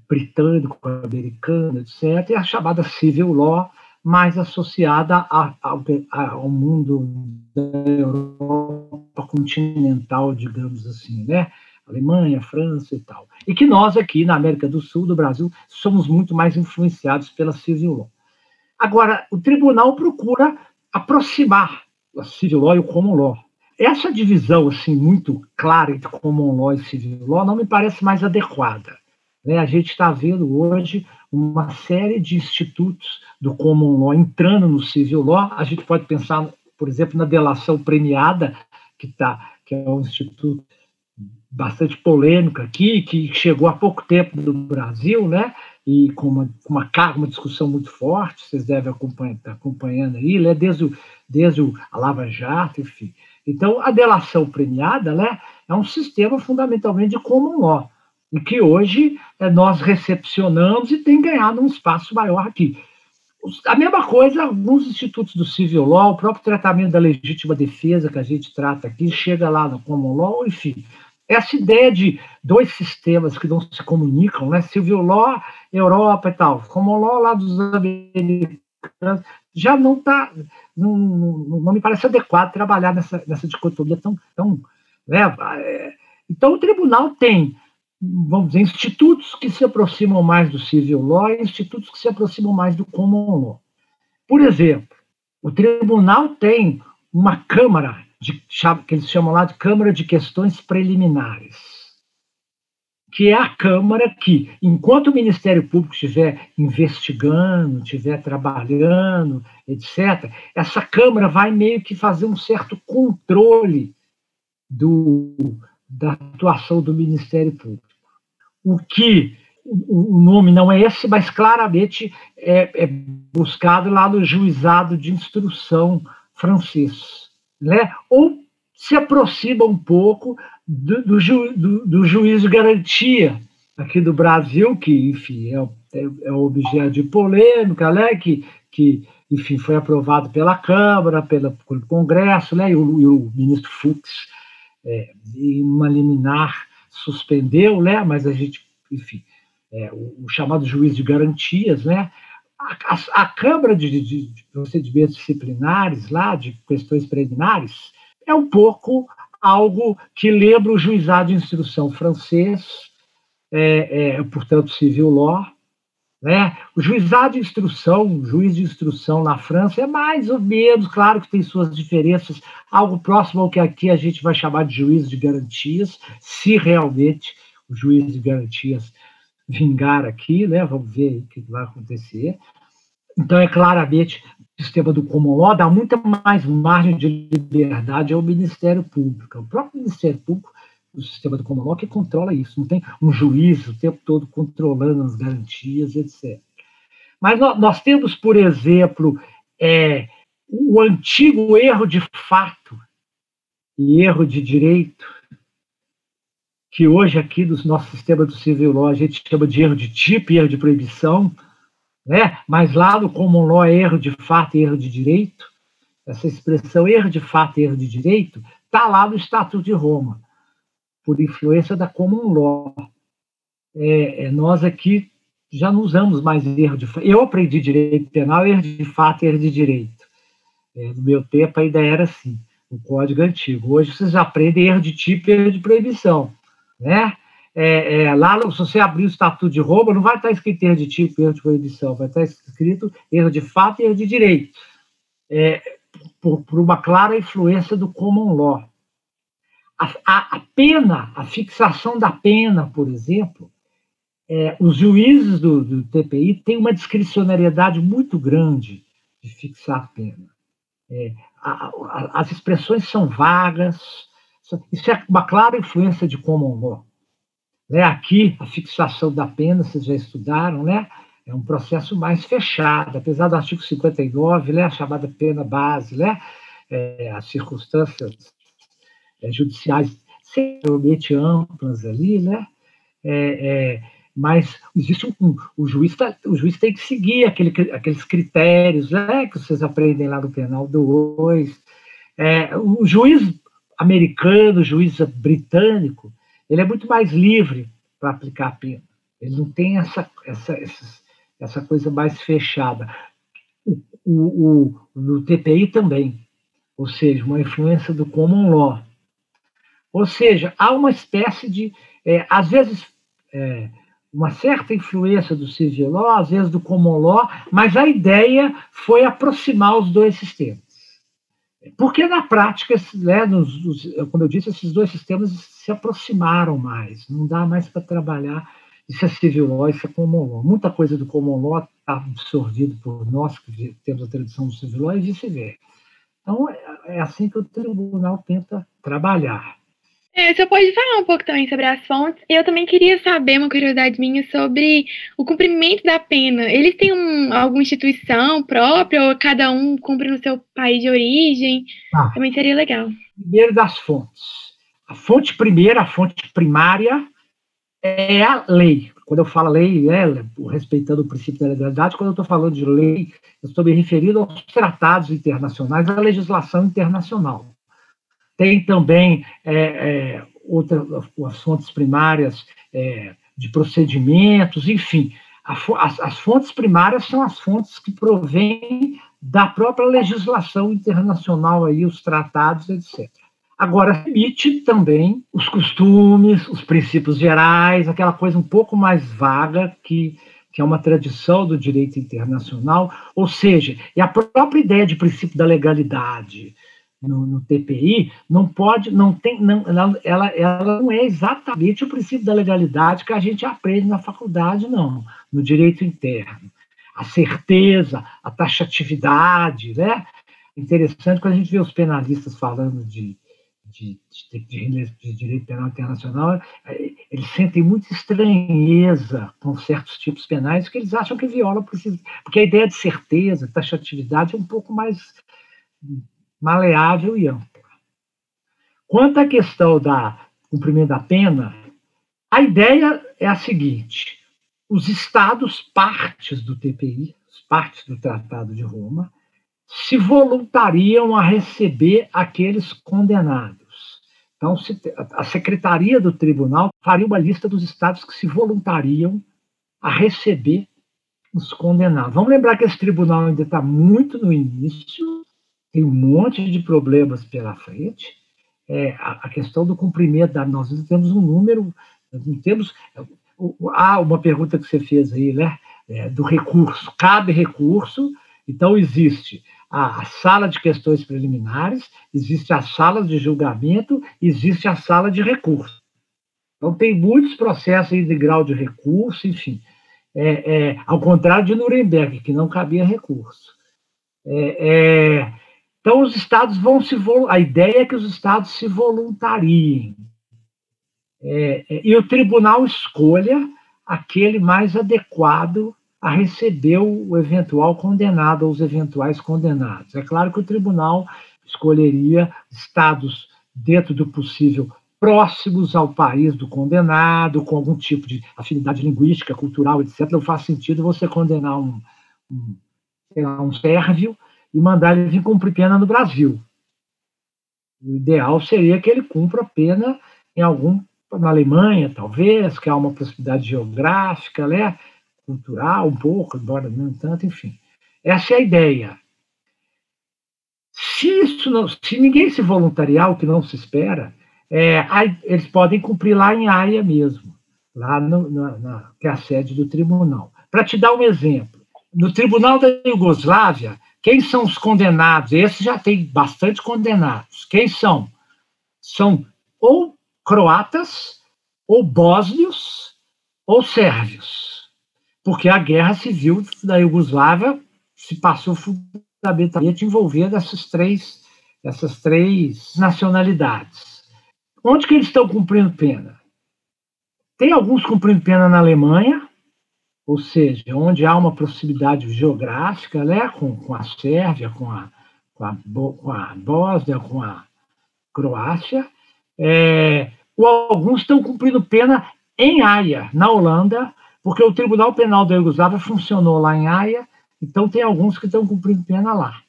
[0.07, 3.71] britânico, americano, etc., e a chamada civil law,
[4.07, 7.11] mais associada a, a, ao mundo
[7.53, 11.51] da Europa continental, digamos assim, né?
[11.85, 13.27] Alemanha, França e tal.
[13.45, 17.51] E que nós aqui na América do Sul, do Brasil, somos muito mais influenciados pela
[17.51, 18.11] civil law.
[18.79, 20.57] Agora, o tribunal procura
[20.93, 21.81] aproximar
[22.17, 23.37] a civil law e o common law.
[23.77, 28.23] Essa divisão assim muito clara entre common law e civil law não me parece mais
[28.23, 28.97] adequada.
[29.45, 29.57] Né?
[29.57, 35.23] A gente está vendo hoje uma série de institutos do common law entrando no civil
[35.23, 35.51] law.
[35.53, 38.55] A gente pode pensar, por exemplo, na delação premiada,
[38.97, 40.63] que, tá, que é um instituto
[41.49, 45.53] bastante polêmico aqui, que chegou há pouco tempo no Brasil, né?
[45.85, 50.37] E com uma, uma, uma discussão muito forte, vocês devem acompanhar, estar tá acompanhando aí,
[50.37, 50.53] né?
[50.53, 50.97] desde, o,
[51.27, 53.13] desde o, a Lava Jato, enfim.
[53.45, 57.89] Então, a delação premiada né, é um sistema fundamentalmente de common law
[58.31, 62.77] e que hoje é, nós recepcionamos e tem ganhado um espaço maior aqui.
[63.65, 68.19] A mesma coisa, alguns institutos do civil law, o próprio tratamento da legítima defesa que
[68.19, 70.83] a gente trata aqui, chega lá no common law, enfim.
[71.29, 74.61] Essa ideia de dois sistemas que não se comunicam, né?
[74.61, 78.61] Civil law, Europa e tal, common law lá dos americanos,
[79.53, 80.31] já não está,
[80.75, 84.59] não, não, não, me parece adequado trabalhar nessa, nessa dicotomia tão, tão
[85.07, 85.21] né?
[85.59, 85.93] É,
[86.29, 87.55] então o tribunal tem
[88.01, 92.53] vamos dizer, institutos que se aproximam mais do civil law e institutos que se aproximam
[92.53, 93.61] mais do common law.
[94.27, 94.95] Por exemplo,
[95.41, 96.81] o tribunal tem
[97.11, 98.33] uma câmara de,
[98.85, 101.55] que eles chamam lá de Câmara de Questões Preliminares,
[103.11, 110.81] que é a Câmara que, enquanto o Ministério Público estiver investigando, estiver trabalhando, etc., essa
[110.81, 113.95] Câmara vai meio que fazer um certo controle
[114.69, 115.57] do,
[115.87, 117.86] da atuação do Ministério Público
[118.67, 124.97] o que o nome não é esse, mas claramente é, é buscado lá no juizado
[124.97, 126.01] de instrução
[126.33, 127.91] francês, né?
[128.09, 128.39] Ou
[128.73, 133.41] se aproxima um pouco do, do, ju, do, do juiz de garantia
[133.75, 138.15] aqui do Brasil, que, enfim, é, é, é objeto de polêmica, né?
[138.15, 142.71] Que, que, enfim, foi aprovado pela Câmara, pela, pelo Congresso, né?
[142.71, 144.27] E o, e o ministro Fux,
[144.85, 146.66] é, em uma liminar,
[147.03, 148.03] suspendeu, né?
[148.03, 149.23] Mas a gente, enfim,
[149.71, 152.11] é, o, o, chamado juiz de garantias, né?
[152.59, 157.91] A, a, a Câmara de, de, de, Procedimentos Disciplinares, lá, de questões preliminares,
[158.25, 159.07] é um pouco
[159.41, 162.91] algo que lembra o juizado de instrução francês,
[163.51, 165.45] é, é, portanto, civil law,
[166.27, 166.57] Né?
[166.75, 171.21] O juizado de instrução, o juiz de instrução na França é mais ou menos, claro
[171.21, 175.09] que tem suas diferenças, algo próximo ao que aqui a gente vai chamar de juiz
[175.09, 177.33] de garantias, se realmente
[177.69, 178.91] o juiz de garantias
[179.47, 180.65] vingar aqui, né?
[180.65, 182.37] Vamos ver o que vai acontecer.
[183.17, 184.21] Então, é claramente
[184.59, 189.39] o sistema do common law dá muita mais margem de liberdade ao Ministério Público.
[189.39, 190.51] O próprio Ministério Público,
[190.97, 192.59] o sistema do common law, que controla isso.
[192.59, 196.39] Não tem um juiz o tempo todo controlando as garantias, etc.
[197.21, 199.19] Mas nós temos, por exemplo,
[199.59, 200.07] é,
[200.47, 202.79] o antigo erro de fato
[203.77, 205.05] e erro de direito,
[206.71, 209.89] que hoje aqui no nosso sistema do civil law a gente chama de erro de
[209.89, 211.31] tipo e erro de proibição,
[212.05, 212.39] né?
[212.47, 215.45] mas lá no common law é erro de fato e erro de direito,
[216.05, 220.21] essa expressão erro de fato e erro de direito está lá no Estatuto de Roma,
[221.07, 222.75] por influência da common law.
[223.73, 225.09] É, é, nós aqui
[225.49, 226.85] já não usamos mais erro de.
[227.01, 230.05] Eu aprendi direito penal, erro de fato e erro de direito.
[230.75, 232.37] É, no meu tempo ainda era assim,
[232.69, 233.75] o código antigo.
[233.75, 236.33] Hoje vocês aprendem erro de tipo e erro de proibição.
[236.77, 237.13] Né?
[237.59, 240.75] é, é, lá, se você abrir o Estatuto de Roma, não vai estar escrito erro
[240.75, 244.59] de tipo, erro de proibição, vai estar escrito erro de fato e erro de direito,
[245.27, 245.59] é,
[246.21, 248.69] por, por, uma clara influência do common law.
[249.79, 253.51] A, a, a pena, a fixação da pena, por exemplo,
[254.29, 258.83] é, os juízes do, do, TPI têm uma discricionariedade muito grande
[259.23, 260.29] de fixar a pena.
[260.89, 263.79] É, a, as expressões são vagas,
[264.71, 266.85] isso é uma clara influência de common law.
[267.69, 267.83] Né?
[267.83, 270.89] Aqui, a fixação da pena, vocês já estudaram, né?
[271.25, 274.63] é um processo mais fechado, apesar do artigo 59, né?
[274.63, 276.21] a chamada pena base, né?
[276.69, 278.33] É, as circunstâncias
[279.21, 282.45] é, judiciais extremamente amplas ali, né?
[283.03, 283.83] É, é,
[284.15, 289.27] mas existe um, o juiz tá, o juiz tem que seguir aquele, aqueles critérios né,
[289.27, 291.55] que vocês aprendem lá no penal 2.
[292.17, 293.21] É, o juiz
[293.77, 296.11] americano, o juiz britânico,
[296.49, 298.81] ele é muito mais livre para aplicar a pena.
[299.21, 300.99] Ele não tem essa, essa, essa,
[301.39, 302.89] essa coisa mais fechada.
[303.63, 306.19] O, o, o, no TPI também,
[306.75, 308.86] ou seja, uma influência do common law.
[309.97, 311.73] Ou seja, há uma espécie de,
[312.05, 312.85] é, às vezes,
[313.33, 313.69] é,
[314.13, 319.03] uma certa influência do civil law, às vezes do common law, mas a ideia foi
[319.03, 320.65] aproximar os dois sistemas.
[321.77, 327.09] Porque na prática, né, nos, nos, como eu disse, esses dois sistemas se aproximaram mais.
[327.09, 328.47] Não dá mais para trabalhar
[328.87, 330.43] isso é civil law, isso é common law.
[330.43, 334.83] Muita coisa do common law está absorvido por nós que temos a tradição do civil
[334.83, 335.59] law e vice-versa.
[336.21, 339.57] Então, é, é assim que o tribunal tenta trabalhar.
[340.17, 342.23] É, você pode falar um pouco também sobre as fontes.
[342.27, 346.51] Eu também queria saber uma curiosidade minha sobre o cumprimento da pena.
[346.51, 351.65] Eles têm um, alguma instituição própria ou cada um cumpre no seu país de origem?
[351.93, 352.89] Ah, também seria legal.
[353.15, 354.23] Primeiro das fontes.
[354.89, 357.05] A fonte primeira, a fonte primária,
[357.83, 358.91] é a lei.
[359.05, 360.03] Quando eu falo lei, é
[360.51, 364.21] respeitando o princípio da legalidade, quando eu estou falando de lei, eu estou me referindo
[364.21, 367.55] aos tratados internacionais, à legislação internacional.
[368.37, 370.87] Tem também é, é, outras
[371.25, 375.11] as fontes primárias é, de procedimentos, enfim.
[375.43, 381.85] A, as, as fontes primárias são as fontes que provêm da própria legislação internacional, aí,
[381.85, 383.09] os tratados, etc.
[383.57, 390.19] Agora, emite também os costumes, os princípios gerais, aquela coisa um pouco mais vaga que,
[390.53, 395.35] que é uma tradição do direito internacional, ou seja, é a própria ideia de princípio
[395.35, 396.55] da legalidade,
[397.01, 399.63] no, no, TPI, não pode, não tem, não,
[400.03, 404.67] ela, ela não é exatamente o princípio da legalidade que a gente aprende na faculdade,
[404.67, 406.51] não, no direito interno.
[406.95, 410.05] A certeza, a taxatividade, né?
[410.55, 413.15] Interessante quando a gente vê os penalistas falando de,
[413.65, 413.99] de,
[414.31, 416.41] de, de, de direito penal internacional,
[417.11, 421.63] eles sentem muita estranheza com certos tipos penais, que eles acham que viola
[422.23, 424.97] porque a ideia de certeza, taxatividade é um pouco mais
[426.41, 427.63] maleável e ampla.
[428.87, 431.55] Quanto à questão da cumprimento da pena,
[432.31, 434.19] a ideia é a seguinte:
[434.69, 437.15] os estados partes do TPI,
[437.47, 439.11] partes do Tratado de Roma,
[439.67, 444.01] se voluntariam a receber aqueles condenados.
[444.35, 444.55] Então,
[445.13, 449.21] a secretaria do tribunal faria uma lista dos estados que se voluntariam
[449.81, 450.67] a receber
[451.33, 452.13] os condenados.
[452.13, 455.25] Vamos lembrar que esse tribunal ainda está muito no início,
[455.77, 458.07] tem um monte de problemas pela frente.
[458.67, 461.71] É, a, a, questão do cumprimento da nós temos um número,
[462.11, 462.73] não temos
[463.75, 465.55] ah, uma pergunta que você fez aí, né?
[465.87, 466.91] é, do recurso.
[466.97, 468.11] Cabe recurso,
[468.47, 474.75] então existe a, a, sala de questões preliminares, existe a sala de julgamento, existe a
[474.75, 475.79] sala de recurso.
[476.57, 479.61] Então tem muitos processos de grau de recurso, enfim.
[480.15, 483.55] É, é, ao contrário de Nuremberg, que não cabia recurso.
[484.25, 485.46] É, é
[485.87, 486.97] então os estados vão se
[487.29, 489.95] a ideia é que os estados se voluntariem
[491.21, 493.49] é, é, e o tribunal escolha
[493.85, 499.95] aquele mais adequado a receber o eventual condenado ou os eventuais condenados.
[499.95, 501.07] É claro que o tribunal
[501.45, 504.69] escolheria estados dentro do possível
[504.99, 510.11] próximos ao país do condenado, com algum tipo de afinidade linguística, cultural, etc.
[510.11, 511.79] Não faz sentido você condenar um,
[512.29, 512.57] um,
[513.15, 514.17] um sérvio
[514.53, 516.39] e mandar ele vir cumprir pena no Brasil.
[517.81, 519.99] O ideal seria que ele cumpra pena
[520.35, 520.81] em algum
[521.11, 524.77] na Alemanha, talvez, que há uma proximidade geográfica, né?
[525.27, 527.59] cultural, um pouco, embora não tanto, enfim.
[528.01, 528.97] Essa é a ideia.
[530.71, 534.13] Se, isso não, se ninguém se voluntariar, o que não se espera,
[534.49, 534.85] é,
[535.23, 537.35] eles podem cumprir lá em Haia mesmo,
[537.75, 540.31] lá no, na, na, que é a sede do tribunal.
[540.49, 541.59] Para te dar um exemplo,
[541.93, 545.33] no tribunal da Iugoslávia, quem são os condenados?
[545.33, 547.45] Esse já tem bastante condenados.
[547.45, 548.09] Quem são?
[548.81, 549.25] São
[549.59, 551.19] ou croatas,
[551.67, 552.95] ou bósnios,
[553.45, 554.69] ou sérvios.
[555.23, 557.61] Porque a guerra civil da Iugoslávia
[557.95, 561.23] se passou fundamentalmente envolvendo essas três,
[561.63, 564.03] essas três nacionalidades.
[564.63, 566.19] Onde que eles estão cumprindo pena?
[567.37, 569.26] Tem alguns cumprindo pena na Alemanha,
[570.07, 574.89] ou seja, onde há uma proximidade geográfica né, com, com a Sérvia, com a,
[575.35, 577.43] com, a, com a Bósnia, com a
[578.13, 578.87] Croácia,
[579.37, 583.93] é, alguns estão cumprindo pena em Haia, na Holanda,
[584.23, 587.05] porque o Tribunal Penal da Iugoslávia funcionou lá em Haia,
[587.41, 589.41] então tem alguns que estão cumprindo pena lá.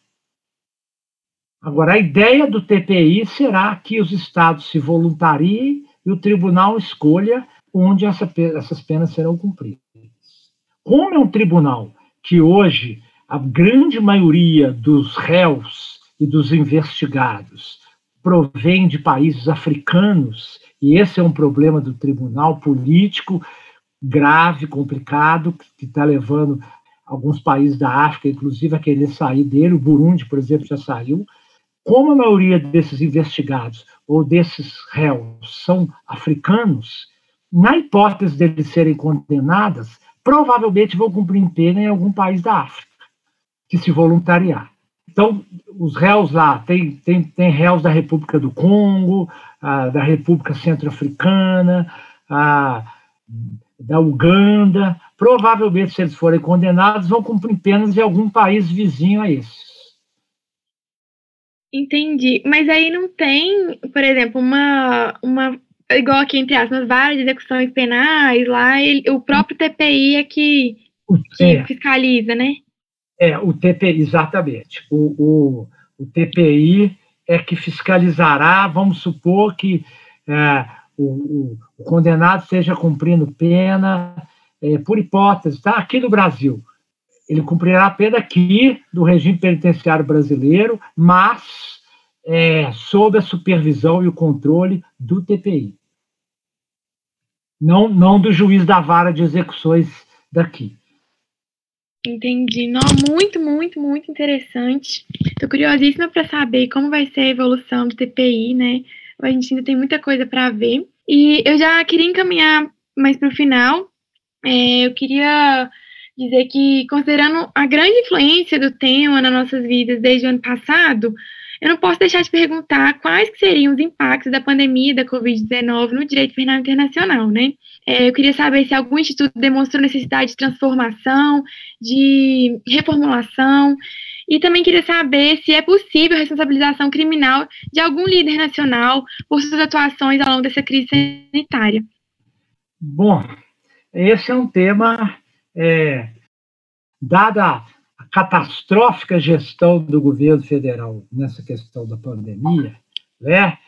[1.63, 7.47] Agora, a ideia do TPI será que os estados se voluntariem e o tribunal escolha
[7.73, 9.88] onde essa, essas penas serão cumpridas.
[10.89, 17.79] Como é um tribunal que hoje a grande maioria dos réus e dos investigados
[18.23, 23.45] provém de países africanos, e esse é um problema do tribunal político
[24.03, 26.59] grave, complicado, que está levando
[27.05, 29.75] alguns países da África, inclusive, a querer sair dele.
[29.75, 31.27] O Burundi, por exemplo, já saiu.
[31.85, 37.09] Como a maioria desses investigados ou desses réus são africanos,
[37.53, 42.93] na hipótese deles serem condenadas, provavelmente vão cumprir pena em algum país da África,
[43.67, 44.71] que se voluntariar.
[45.09, 45.43] Então,
[45.79, 49.27] os réus lá, tem, tem, tem réus da República do Congo,
[49.59, 51.91] ah, da República Centro-Africana,
[52.29, 52.85] ah,
[53.81, 55.01] da Uganda.
[55.17, 59.65] Provavelmente, se eles forem condenados, vão cumprir penas em algum país vizinho a esses.
[61.73, 62.43] Entendi.
[62.45, 65.59] Mas aí não tem, por exemplo, uma, uma
[65.93, 70.77] igual aqui, entre aspas, várias execuções penais lá, ele, o próprio TPI é que,
[71.37, 71.65] que é.
[71.65, 72.55] fiscaliza, né?
[73.21, 74.87] É, o TPI, exatamente.
[74.91, 75.69] O, o,
[75.99, 79.85] o TPI é que fiscalizará, vamos supor que
[80.27, 80.67] é,
[80.97, 84.15] o, o, condenado esteja cumprindo pena,
[84.63, 85.73] é, por hipótese, tá?
[85.73, 86.63] aqui no Brasil.
[87.29, 91.78] Ele cumprirá a pena aqui do regime penitenciário brasileiro, mas
[92.29, 95.75] é, sob a supervisão e o controle do TPI.
[97.59, 99.89] Não, não do juiz da vara de execuções
[100.31, 100.77] daqui.
[102.07, 102.69] Entendi.
[102.69, 105.07] Não, muito, muito, muito interessante.
[105.27, 108.85] Estou curiosíssima para saber como vai ser a evolução do TPI, né?
[109.21, 110.87] A gente ainda tem muita coisa para ver.
[111.09, 113.89] E eu já queria encaminhar mais para o final.
[114.45, 115.71] É, eu queria
[116.17, 121.15] dizer que, considerando a grande influência do tema nas nossas vidas desde o ano passado,
[121.61, 126.05] eu não posso deixar de perguntar quais seriam os impactos da pandemia da Covid-19 no
[126.05, 127.53] direito penal internacional, né?
[127.87, 131.43] É, eu queria saber se algum instituto demonstrou necessidade de transformação,
[131.81, 133.77] de reformulação,
[134.29, 139.41] e também queria saber se é possível a responsabilização criminal de algum líder nacional por
[139.41, 140.87] suas atuações ao longo dessa crise
[141.33, 141.83] sanitária.
[142.81, 143.25] Bom,
[143.93, 145.19] esse é um tema,
[145.57, 146.11] é,
[147.01, 147.65] dada
[148.13, 152.77] catastrófica gestão do governo federal nessa questão da pandemia,
[153.21, 153.59] né?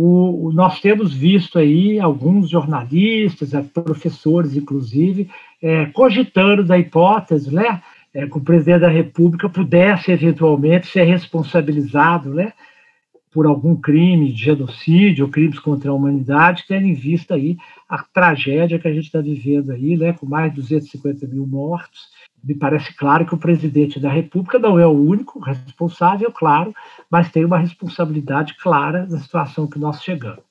[0.00, 5.28] O, nós temos visto aí alguns jornalistas, é, professores, inclusive,
[5.60, 7.82] é, cogitando da hipótese, né,
[8.14, 12.52] é, que o presidente da República pudesse eventualmente ser responsabilizado, né,
[13.32, 17.56] por algum crime de genocídio crimes contra a humanidade, tendo em vista aí
[17.88, 22.02] a tragédia que a gente está vivendo aí, né, com mais de 250 mil mortos
[22.42, 26.74] me parece claro que o presidente da República não é o único responsável, claro,
[27.10, 30.44] mas tem uma responsabilidade clara na situação que nós chegamos.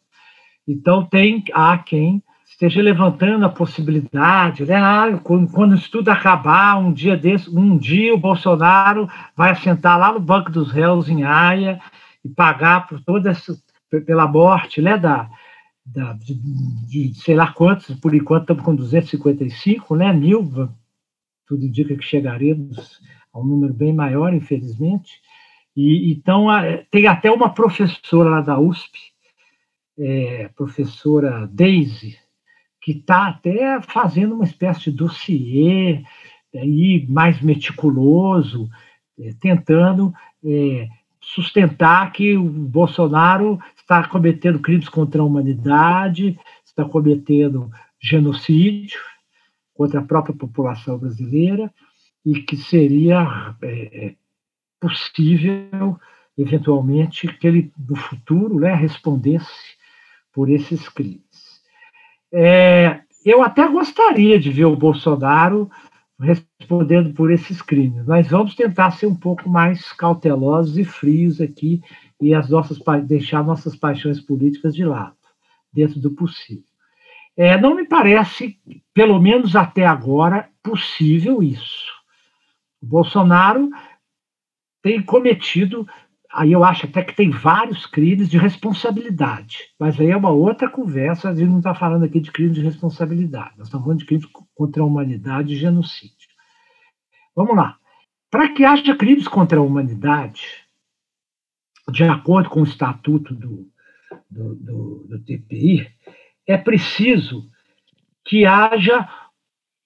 [0.68, 4.76] Então, tem, há quem esteja levantando a possibilidade, né?
[4.76, 9.98] Ah, quando, quando isso tudo acabar, um dia desse, um dia o Bolsonaro vai assentar
[9.98, 11.80] lá no Banco dos Réus em Haia
[12.24, 13.56] e pagar por toda essa,
[14.06, 15.30] pela morte, né, da,
[15.86, 20.70] da de, de, sei lá quantos, por enquanto estamos com 255, né, mil,
[21.48, 23.00] tudo indica que chegaremos
[23.34, 25.22] a um número bem maior, infelizmente.
[25.76, 26.48] E então
[26.92, 28.98] tem até uma professora lá da USP,
[29.98, 32.18] é, professora Daisy,
[32.82, 36.04] que está até fazendo uma espécie de dossiê
[36.54, 38.70] aí, mais meticuloso,
[39.20, 40.88] é, tentando é,
[41.22, 49.00] sustentar que o Bolsonaro está cometendo crimes contra a humanidade, está cometendo genocídio
[49.78, 51.72] contra a própria população brasileira
[52.26, 54.16] e que seria é,
[54.82, 55.98] possível,
[56.38, 59.78] eventualmente, que ele, no futuro, né, respondesse
[60.34, 61.62] por esses crimes.
[62.34, 65.70] É, eu até gostaria de ver o Bolsonaro
[66.20, 71.82] respondendo por esses crimes, mas vamos tentar ser um pouco mais cautelosos e frios aqui
[72.20, 75.16] e as nossas deixar nossas paixões políticas de lado,
[75.72, 76.64] dentro do possível.
[77.38, 78.60] É, não me parece,
[78.94, 81.86] pelo menos até agora, possível isso.
[82.82, 83.70] O Bolsonaro
[84.82, 85.88] tem cometido
[86.38, 90.70] aí eu acho até que tem vários crimes de responsabilidade, mas aí é uma outra
[90.70, 94.06] conversa, a gente não está falando aqui de crimes de responsabilidade, nós estamos falando de
[94.06, 96.30] crimes contra a humanidade e genocídio.
[97.36, 97.78] Vamos lá.
[98.30, 100.44] Para que haja crimes contra a humanidade,
[101.92, 103.68] de acordo com o estatuto do,
[104.30, 105.88] do, do, do TPI,
[106.48, 107.50] é preciso
[108.26, 109.08] que haja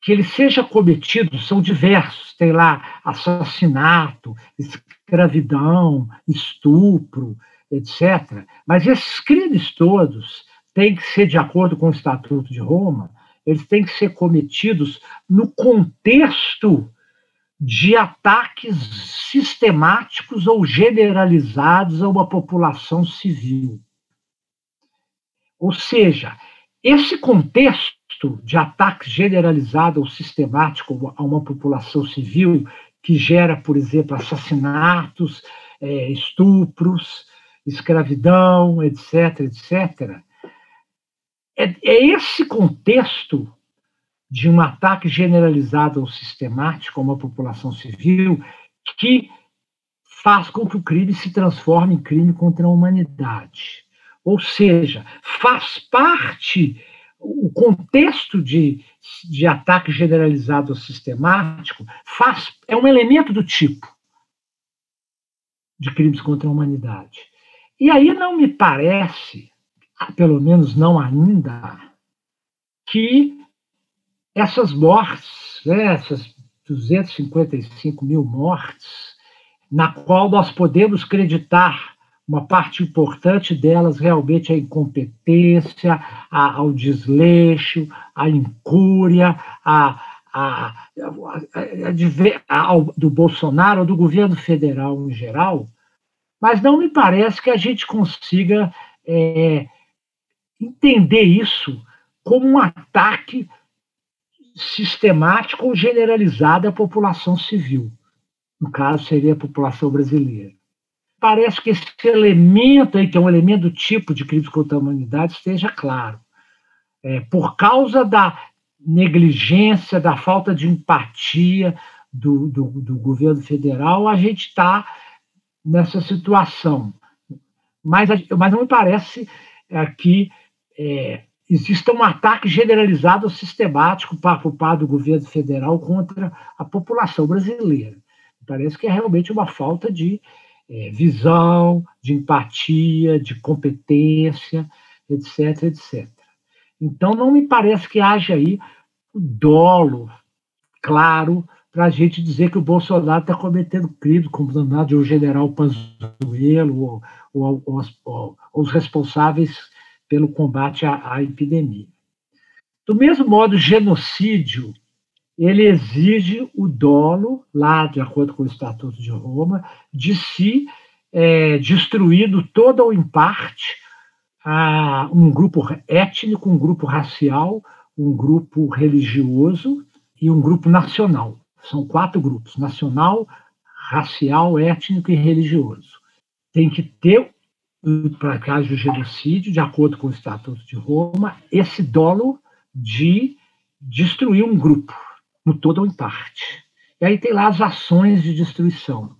[0.01, 2.33] que ele seja cometido são diversos.
[2.33, 7.37] Tem lá assassinato, escravidão, estupro,
[7.69, 8.45] etc.
[8.65, 10.43] Mas esses crimes todos
[10.73, 13.11] têm que ser, de acordo com o Estatuto de Roma,
[13.45, 14.99] eles têm que ser cometidos
[15.29, 16.91] no contexto
[17.59, 18.75] de ataques
[19.29, 23.79] sistemáticos ou generalizados a uma população civil.
[25.59, 26.35] Ou seja,
[26.83, 32.67] esse contexto de ataque generalizado ou sistemático a uma população civil
[33.01, 35.41] que gera, por exemplo, assassinatos,
[35.79, 37.25] é, estupros,
[37.65, 40.21] escravidão, etc., etc.
[41.57, 43.51] É, é esse contexto
[44.29, 48.41] de um ataque generalizado ou sistemático a uma população civil
[48.97, 49.29] que
[50.23, 53.83] faz com que o crime se transforme em crime contra a humanidade.
[54.23, 56.83] Ou seja, faz parte
[57.21, 58.83] o contexto de,
[59.29, 63.87] de ataque generalizado sistemático faz, é um elemento do tipo
[65.79, 67.19] de crimes contra a humanidade.
[67.79, 69.51] E aí não me parece,
[70.15, 71.79] pelo menos não ainda,
[72.87, 73.39] que
[74.35, 76.35] essas mortes, né, essas
[76.67, 79.15] 255 mil mortes,
[79.71, 81.95] na qual nós podemos acreditar
[82.31, 86.01] uma parte importante delas realmente é a incompetência,
[86.31, 90.01] a, ao desleixo, a incúria, a,
[90.33, 90.73] a,
[92.47, 95.67] a, do Bolsonaro, do governo federal em geral,
[96.39, 98.73] mas não me parece que a gente consiga
[99.05, 99.67] é,
[100.57, 101.85] entender isso
[102.23, 103.49] como um ataque
[104.55, 107.91] sistemático ou generalizado à população civil.
[108.59, 110.60] No caso, seria a população brasileira
[111.21, 114.81] parece que esse elemento aí, que é um elemento do tipo de crimes contra a
[114.81, 116.19] humanidade, esteja claro.
[117.03, 118.37] É, por causa da
[118.79, 121.77] negligência, da falta de empatia
[122.11, 124.85] do, do, do governo federal, a gente está
[125.63, 126.91] nessa situação.
[127.83, 129.29] Mas, mas não me parece
[129.69, 130.31] é, que
[130.77, 137.97] é, exista um ataque generalizado sistemático por parte do governo federal contra a população brasileira.
[138.47, 140.19] Parece que é realmente uma falta de
[140.71, 144.69] é, visão, de empatia, de competência,
[145.09, 146.09] etc, etc.
[146.79, 148.57] Então, não me parece que haja aí
[149.13, 150.09] o dolo
[150.81, 155.51] claro para a gente dizer que o Bolsonaro está cometendo crime, como danado um general
[155.51, 157.03] Pazuello ou,
[157.33, 159.69] ou, ou, ou, os responsáveis
[160.07, 161.87] pelo combate à, à epidemia.
[162.87, 164.73] Do mesmo modo, genocídio
[165.45, 170.67] ele exige o dolo, lá de acordo com o Estatuto de Roma, de se
[171.11, 173.75] é, destruído toda ou em parte
[174.45, 177.63] a um grupo étnico, um grupo racial,
[177.97, 179.83] um grupo religioso
[180.21, 181.39] e um grupo nacional.
[181.63, 183.27] são quatro grupos: nacional,
[183.89, 185.99] racial, étnico e religioso.
[186.53, 187.33] Tem que ter,
[188.19, 192.39] para que haja o genocídio, de acordo com o Estatuto de Roma, esse dolo
[192.73, 193.37] de
[193.81, 194.93] destruir um grupo,
[195.45, 196.63] no todo ou em parte.
[196.99, 199.15] E aí tem lá as ações de destruição.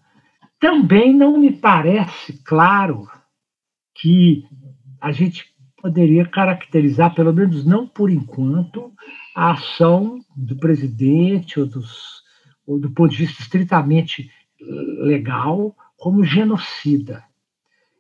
[0.60, 3.08] Também não me parece claro
[3.96, 4.46] que
[5.00, 5.52] a gente
[5.82, 8.94] poderia caracterizar, pelo menos não por enquanto,
[9.36, 12.22] a ação do presidente ou, dos,
[12.68, 14.30] ou do ponto de vista estritamente
[15.00, 17.24] legal como genocida.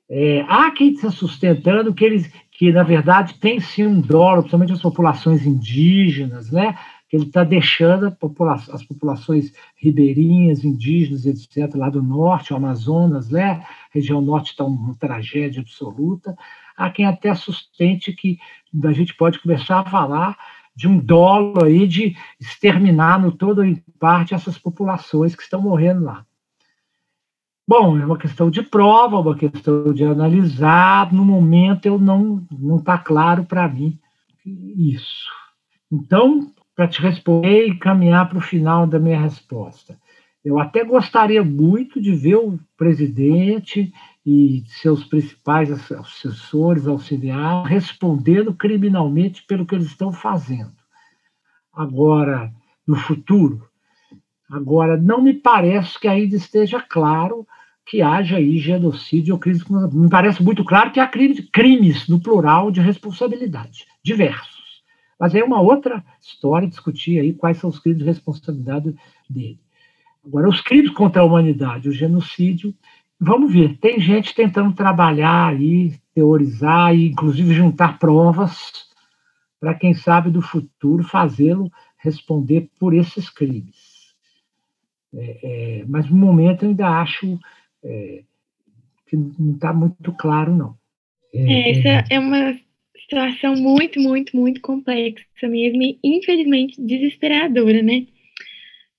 [0.09, 4.73] É, há quem está sustentando que eles, que na verdade tem sim um dólar, principalmente
[4.73, 6.77] as populações indígenas, né?
[7.11, 13.51] Que ele está deixando popula as populações ribeirinhas, indígenas, etc., lá do norte, Amazonas, né?
[13.51, 16.33] A região norte está uma tragédia absoluta.
[16.77, 18.39] Há quem até sustente que
[18.81, 20.37] a gente pode começar a falar
[20.73, 25.61] de um dolo aí de exterminar no todo ou em parte essas populações que estão
[25.61, 26.25] morrendo lá.
[27.67, 31.11] Bom, é uma questão de prova, uma questão de analisar.
[31.11, 33.99] No momento, eu não não está claro para mim
[34.45, 35.29] isso.
[35.91, 36.49] Então,
[36.81, 39.99] para te responder e caminhar para o final da minha resposta,
[40.43, 43.93] eu até gostaria muito de ver o presidente
[44.25, 50.73] e seus principais assessores, auxiliares, respondendo criminalmente pelo que eles estão fazendo.
[51.71, 52.51] Agora,
[52.87, 53.61] no futuro,
[54.49, 57.45] agora não me parece que ainda esteja claro
[57.85, 59.63] que haja aí genocídio ou crimes.
[59.93, 64.60] Me parece muito claro que há crimes, crimes no plural de responsabilidade, diversos.
[65.21, 68.95] Mas é uma outra história discutir aí quais são os crimes de responsabilidade
[69.29, 69.59] dele.
[70.25, 72.73] Agora, os crimes contra a humanidade, o genocídio,
[73.19, 73.77] vamos ver.
[73.77, 78.89] Tem gente tentando trabalhar aí, teorizar e, inclusive, juntar provas
[79.59, 84.15] para, quem sabe, do futuro fazê-lo responder por esses crimes.
[85.13, 87.39] É, é, mas, no momento, eu ainda acho
[87.83, 88.23] é,
[89.05, 90.75] que não está muito claro, não.
[91.31, 92.55] É, é, essa é uma
[93.11, 98.07] situação muito, muito, muito complexa mesmo e, infelizmente, desesperadora, né?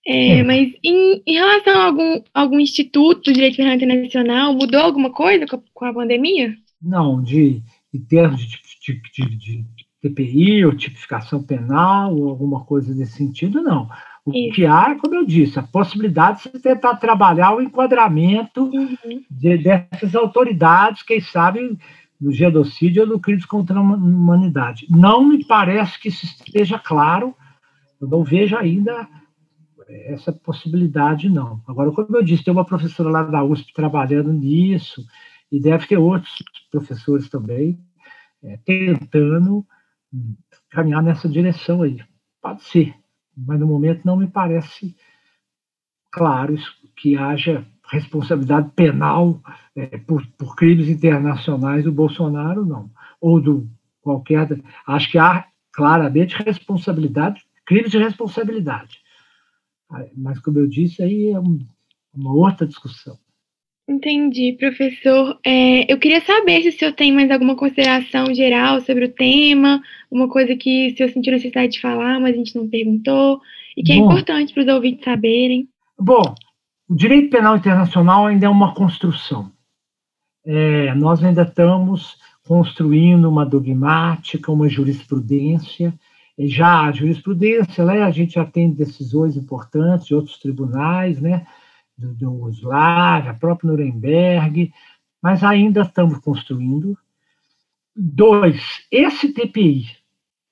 [0.07, 0.43] É, é.
[0.43, 5.47] Mas em, em, relação a algum, algum instituto de direito penal internacional, mudou alguma coisa
[5.47, 6.55] com a, com a pandemia?
[6.81, 7.63] Não, de,
[7.95, 9.65] em termos de, de, de, de
[10.03, 13.89] TPI ou tipificação penal ou alguma coisa desse sentido, não.
[14.25, 14.55] O Isso.
[14.55, 19.23] que há, como eu disse, a possibilidade de tentar trabalhar o enquadramento uhum.
[19.31, 21.77] de, dessas autoridades, quem sabe,
[22.23, 24.87] no genocídio ou no crime contra a humanidade.
[24.89, 27.35] Não me parece que isso esteja claro,
[28.01, 29.09] eu não vejo ainda
[29.89, 31.61] essa possibilidade, não.
[31.67, 35.05] Agora, como eu disse, tem uma professora lá da USP trabalhando nisso,
[35.51, 36.33] e deve ter outros
[36.71, 37.79] professores também
[38.43, 39.67] é, tentando
[40.13, 40.35] hum,
[40.71, 41.99] caminhar nessa direção aí.
[42.41, 42.95] Pode ser,
[43.37, 44.97] mas no momento não me parece
[46.11, 46.57] claro
[46.97, 49.39] que haja responsabilidade penal
[49.77, 52.91] é, por, por, crimes internacionais do Bolsonaro, não.
[53.21, 53.69] Ou do
[54.01, 54.49] qualquer.
[54.87, 59.01] Acho que há claramente responsabilidade, crimes de responsabilidade.
[60.17, 61.59] Mas, como eu disse, aí é um,
[62.15, 63.19] uma outra discussão.
[63.87, 65.39] Entendi, professor.
[65.45, 69.83] É, eu queria saber se o senhor tem mais alguma consideração geral sobre o tema,
[70.11, 73.41] uma coisa que o senhor sentiu necessidade de falar, mas a gente não perguntou,
[73.77, 75.69] e que é Bom, é importante para os ouvintes saberem.
[75.99, 76.35] Bom,
[76.93, 79.51] o direito penal internacional ainda é uma construção.
[80.45, 85.95] É, nós ainda estamos construindo uma dogmática, uma jurisprudência,
[86.39, 91.47] já a jurisprudência, né, a gente já tem decisões importantes de outros tribunais, né,
[91.97, 94.71] do, do Slav, a própria Nuremberg,
[95.23, 96.95] mas ainda estamos construindo.
[97.97, 99.87] Dois, esse TPI,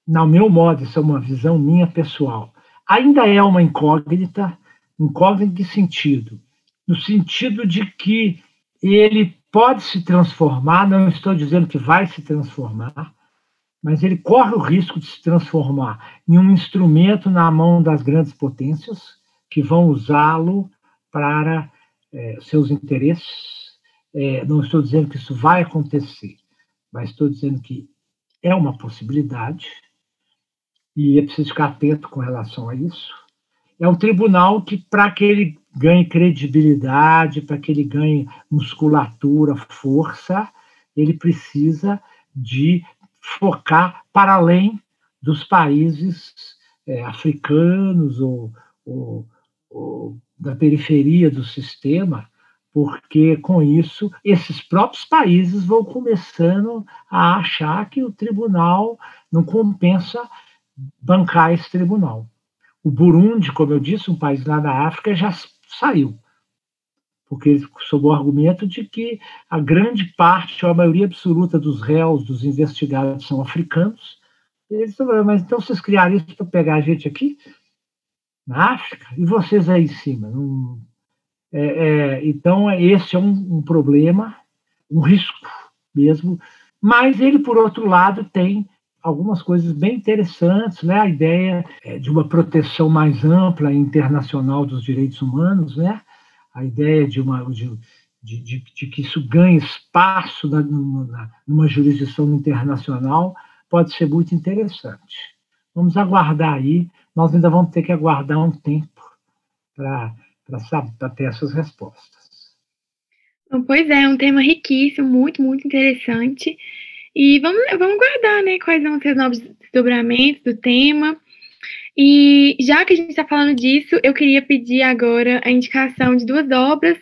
[0.09, 2.51] no meu modo, isso é uma visão minha pessoal,
[2.89, 4.57] ainda é uma incógnita.
[5.01, 6.39] Incógnita em que sentido?
[6.87, 8.43] No sentido de que
[8.83, 13.15] ele pode se transformar, não estou dizendo que vai se transformar,
[13.83, 18.33] mas ele corre o risco de se transformar em um instrumento na mão das grandes
[18.33, 20.71] potências que vão usá-lo
[21.11, 21.73] para
[22.13, 23.71] é, seus interesses.
[24.15, 26.37] É, não estou dizendo que isso vai acontecer,
[26.93, 27.89] mas estou dizendo que
[28.43, 29.67] é uma possibilidade
[30.97, 33.20] e é preciso ficar atento com relação a isso.
[33.81, 40.47] É um tribunal que, para que ele ganhe credibilidade, para que ele ganhe musculatura, força,
[40.95, 41.99] ele precisa
[42.37, 42.85] de
[43.39, 44.79] focar para além
[45.23, 46.35] dos países
[46.87, 48.53] é, africanos ou,
[48.85, 49.27] ou,
[49.71, 52.29] ou da periferia do sistema,
[52.73, 58.99] porque com isso esses próprios países vão começando a achar que o tribunal
[59.33, 60.29] não compensa
[61.01, 62.27] bancar esse tribunal.
[62.83, 65.33] O Burundi, como eu disse, um país lá da África, já
[65.69, 66.19] saiu
[67.31, 72.25] porque sob o argumento de que a grande parte, ou a maioria absoluta dos réus,
[72.25, 74.19] dos investigados são africanos.
[74.69, 77.39] Eles falaram, mas então vocês criaram isso para pegar a gente aqui,
[78.45, 80.29] na África, e vocês aí em cima.
[80.29, 80.81] Não...
[81.53, 84.37] É, é, então, esse é um, um problema,
[84.91, 85.49] um risco
[85.95, 86.39] mesmo,
[86.81, 88.69] mas ele, por outro lado, tem
[89.03, 91.01] algumas coisas bem interessantes, né?
[91.01, 96.01] A ideia é, de uma proteção mais ampla internacional dos direitos humanos, né?
[96.55, 97.79] a ideia de, uma, de,
[98.23, 103.35] de, de, de que isso ganhe espaço na, na, numa jurisdição internacional
[103.69, 105.17] pode ser muito interessante.
[105.75, 109.01] Vamos aguardar aí, nós ainda vamos ter que aguardar um tempo
[109.77, 112.21] para ter essas respostas.
[113.67, 116.57] Pois é, é um tema riquíssimo, muito, muito interessante.
[117.15, 121.17] E vamos, vamos guardar, né, quais vão ser os novos desdobramentos do tema.
[121.97, 126.25] E já que a gente está falando disso, eu queria pedir agora a indicação de
[126.25, 126.99] duas obras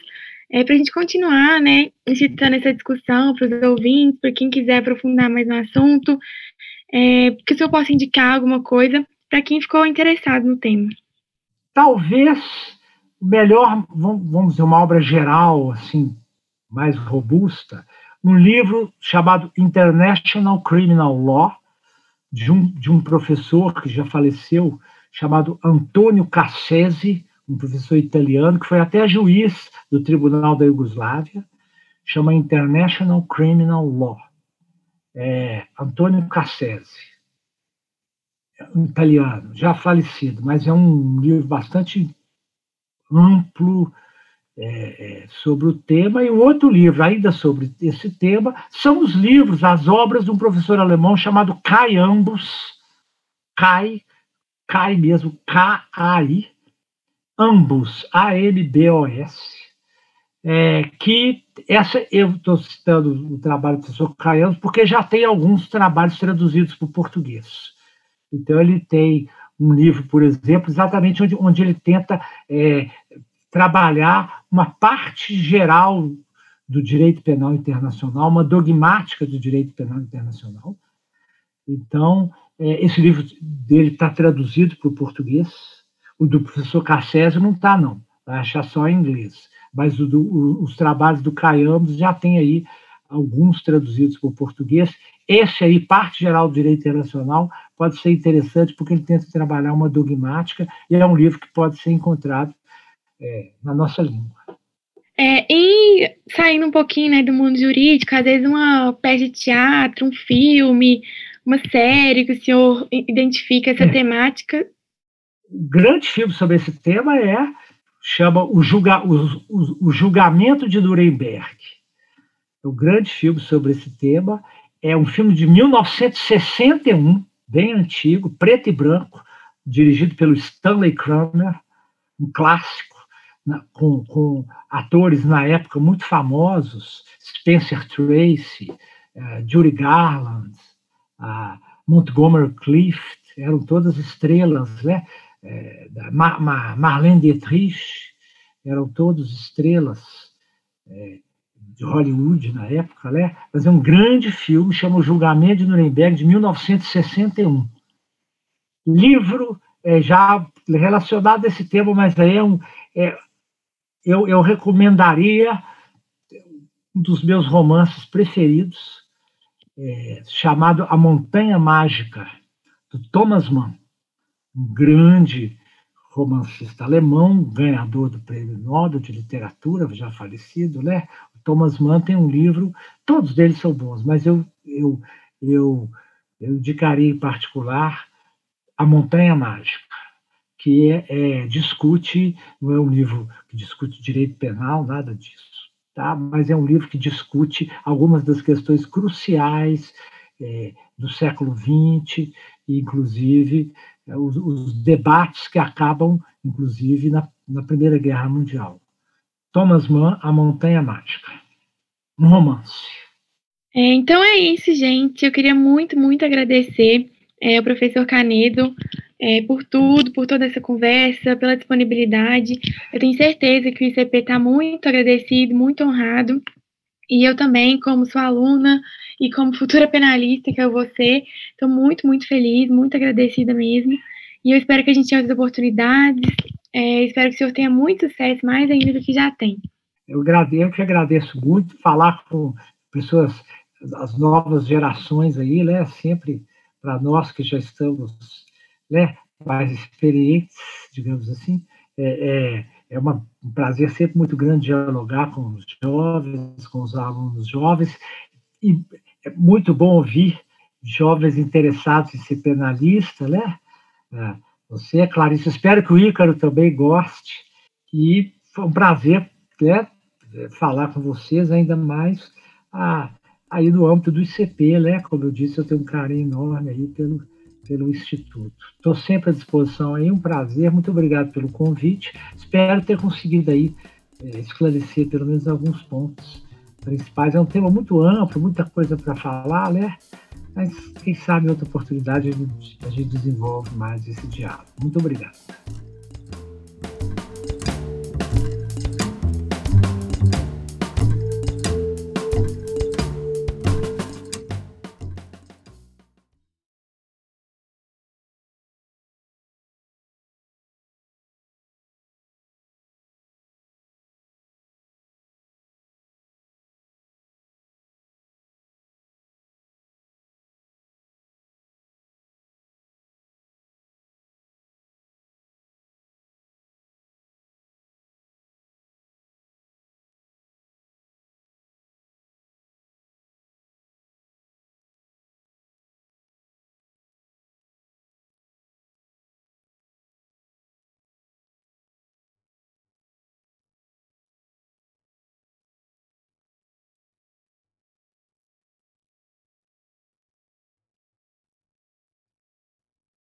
[0.51, 4.79] é, para a gente continuar, né, incitando essa discussão para os ouvintes, para quem quiser
[4.79, 6.19] aprofundar mais no assunto,
[6.93, 10.89] é, que o senhor possa indicar alguma coisa para quem ficou interessado no tema.
[11.75, 12.39] Talvez
[13.21, 16.17] melhor, vamos dizer, uma obra geral, assim,
[16.71, 17.85] mais robusta,
[18.23, 21.57] um livro chamado International Criminal Law,
[22.31, 24.79] de um, de um professor que já faleceu,
[25.11, 31.45] chamado Antônio Cassese, um professor italiano, que foi até juiz do Tribunal da Iugoslávia,
[32.05, 34.19] chama International Criminal Law.
[35.15, 37.19] É, Antônio Cassese,
[38.75, 42.15] um italiano, já falecido, mas é um livro bastante
[43.11, 43.93] amplo,
[44.61, 49.13] é, é, sobre o tema, e um outro livro, ainda sobre esse tema, são os
[49.13, 52.77] livros, as obras de um professor alemão chamado Kai Ambus,
[53.57, 54.03] Kai,
[54.67, 56.49] Kai mesmo, K-A-I,
[57.39, 59.39] Ambus, A-M-B-O-S,
[60.45, 65.25] é, que essa eu estou citando o trabalho do professor Kai Ambus, porque já tem
[65.25, 67.73] alguns trabalhos traduzidos para o português.
[68.33, 69.29] Então, ele tem
[69.59, 72.91] um livro, por exemplo, exatamente onde, onde ele tenta é,
[73.51, 76.11] trabalhar uma parte geral
[76.69, 80.77] do direito penal internacional, uma dogmática do direito penal internacional.
[81.67, 85.49] Então, é, esse livro dele está traduzido para o português.
[86.19, 88.03] O do professor Cassésio não está, não.
[88.27, 89.49] Vai achar só em inglês.
[89.73, 92.65] Mas o do, o, os trabalhos do Caiambos já tem aí
[93.09, 94.95] alguns traduzidos para o português.
[95.27, 99.89] Esse aí, parte geral do direito internacional, pode ser interessante porque ele tenta trabalhar uma
[99.89, 102.55] dogmática e é um livro que pode ser encontrado
[103.21, 104.37] é, na nossa língua.
[105.19, 110.07] É, e saindo um pouquinho né, do mundo jurídico, às vezes uma peça de teatro,
[110.07, 111.03] um filme,
[111.45, 113.89] uma série que o senhor identifica essa é.
[113.89, 114.65] temática.
[115.51, 117.37] O grande filme sobre esse tema é
[118.01, 121.57] chama o, julga, o, o, o Julgamento de Nuremberg.
[122.63, 124.43] O grande filme sobre esse tema
[124.81, 129.21] é um filme de 1961, bem antigo, preto e branco,
[129.67, 131.59] dirigido pelo Stanley Kramer,
[132.21, 132.98] um clássico
[133.73, 138.71] com, com, atores na época muito famosos, Spencer Tracy,
[139.15, 140.55] uh, Judy Garland,
[141.21, 145.05] uh, Montgomery Clift, eram todas estrelas, né?
[145.43, 148.13] Uh, Mar Mar Marlene Dietrich,
[148.65, 150.03] eram todos estrelas
[150.87, 153.37] uh, de Hollywood na época, né?
[153.53, 157.69] Mas é um grande filme, chama O Julgamento de Nuremberg, de 1961.
[158.87, 162.59] Livro é, já relacionado a esse tema, mas aí é um,
[162.95, 163.17] é,
[164.09, 165.63] eu, eu recomendaria
[166.97, 169.03] um dos meus romances preferidos,
[169.77, 172.27] é, chamado A Montanha Mágica,
[172.91, 173.75] do Thomas Mann,
[174.57, 175.59] um grande
[176.11, 181.07] romancista alemão, ganhador do Prêmio Nobel de Literatura, já falecido, né?
[181.37, 182.73] O Thomas Mann tem um livro,
[183.05, 184.99] todos eles são bons, mas eu, eu,
[185.43, 185.87] eu,
[186.41, 188.09] eu indicaria em particular
[188.75, 189.98] A Montanha Mágica
[190.59, 196.17] que é, é, discute, não é um livro que discute direito penal, nada disso, tá?
[196.17, 199.95] mas é um livro que discute algumas das questões cruciais
[200.41, 202.33] é, do século XX,
[202.69, 203.73] inclusive
[204.07, 208.81] é, os, os, debates que acabam, inclusive, na, na Primeira Guerra Mundial.
[209.53, 211.33] Thomas Mann, A Montanha Mágica.
[212.19, 212.85] Um romance.
[213.75, 215.25] É, então é isso, gente.
[215.25, 217.11] Eu queria muito, muito agradecer
[217.41, 218.75] é, ao professor Canedo
[219.21, 222.59] é, por tudo, por toda essa conversa, pela disponibilidade.
[222.93, 226.41] Eu tenho certeza que o ICP está muito agradecido, muito honrado.
[227.11, 228.81] E eu também, como sua aluna
[229.21, 233.93] e como futura penalista que eu vou ser, estou muito, muito feliz, muito agradecida mesmo.
[234.45, 236.31] E eu espero que a gente tenha outras oportunidades.
[236.73, 239.59] É, espero que o senhor tenha muito sucesso, mais ainda do que já tem.
[240.07, 242.55] Eu, agradeço, eu que agradeço muito falar com
[242.93, 243.33] pessoas,
[243.97, 245.85] as novas gerações aí, né?
[245.87, 246.43] Sempre
[246.81, 248.13] para nós que já estamos
[248.91, 250.57] né, mais experientes,
[250.93, 251.65] digamos assim,
[251.97, 256.95] é, é, é uma, um prazer sempre muito grande dialogar com os jovens, com os
[256.95, 257.97] alunos jovens,
[258.63, 258.81] e
[259.25, 260.41] é muito bom ouvir
[260.83, 263.59] jovens interessados em ser penalista, né?
[264.13, 264.37] É,
[264.69, 267.33] você, Clarice, espero que o Ícaro também goste,
[267.93, 269.89] e foi um prazer né,
[270.59, 272.31] falar com vocês ainda mais.
[272.73, 273.11] Ah,
[273.51, 275.01] aí no âmbito do ICP, né?
[275.01, 277.23] Como eu disse, eu tenho um carinho enorme aí pelo,
[277.67, 278.53] pelo Instituto.
[278.77, 282.13] Estou sempre à disposição aí, um prazer, muito obrigado pelo convite.
[282.37, 283.75] Espero ter conseguido aí
[284.23, 286.45] é, esclarecer pelo menos alguns pontos
[286.81, 287.35] principais.
[287.35, 289.97] É um tema muito amplo, muita coisa para falar, né?
[290.55, 294.67] Mas quem sabe outra oportunidade a gente, a gente desenvolve mais esse diálogo.
[294.81, 295.37] Muito obrigado.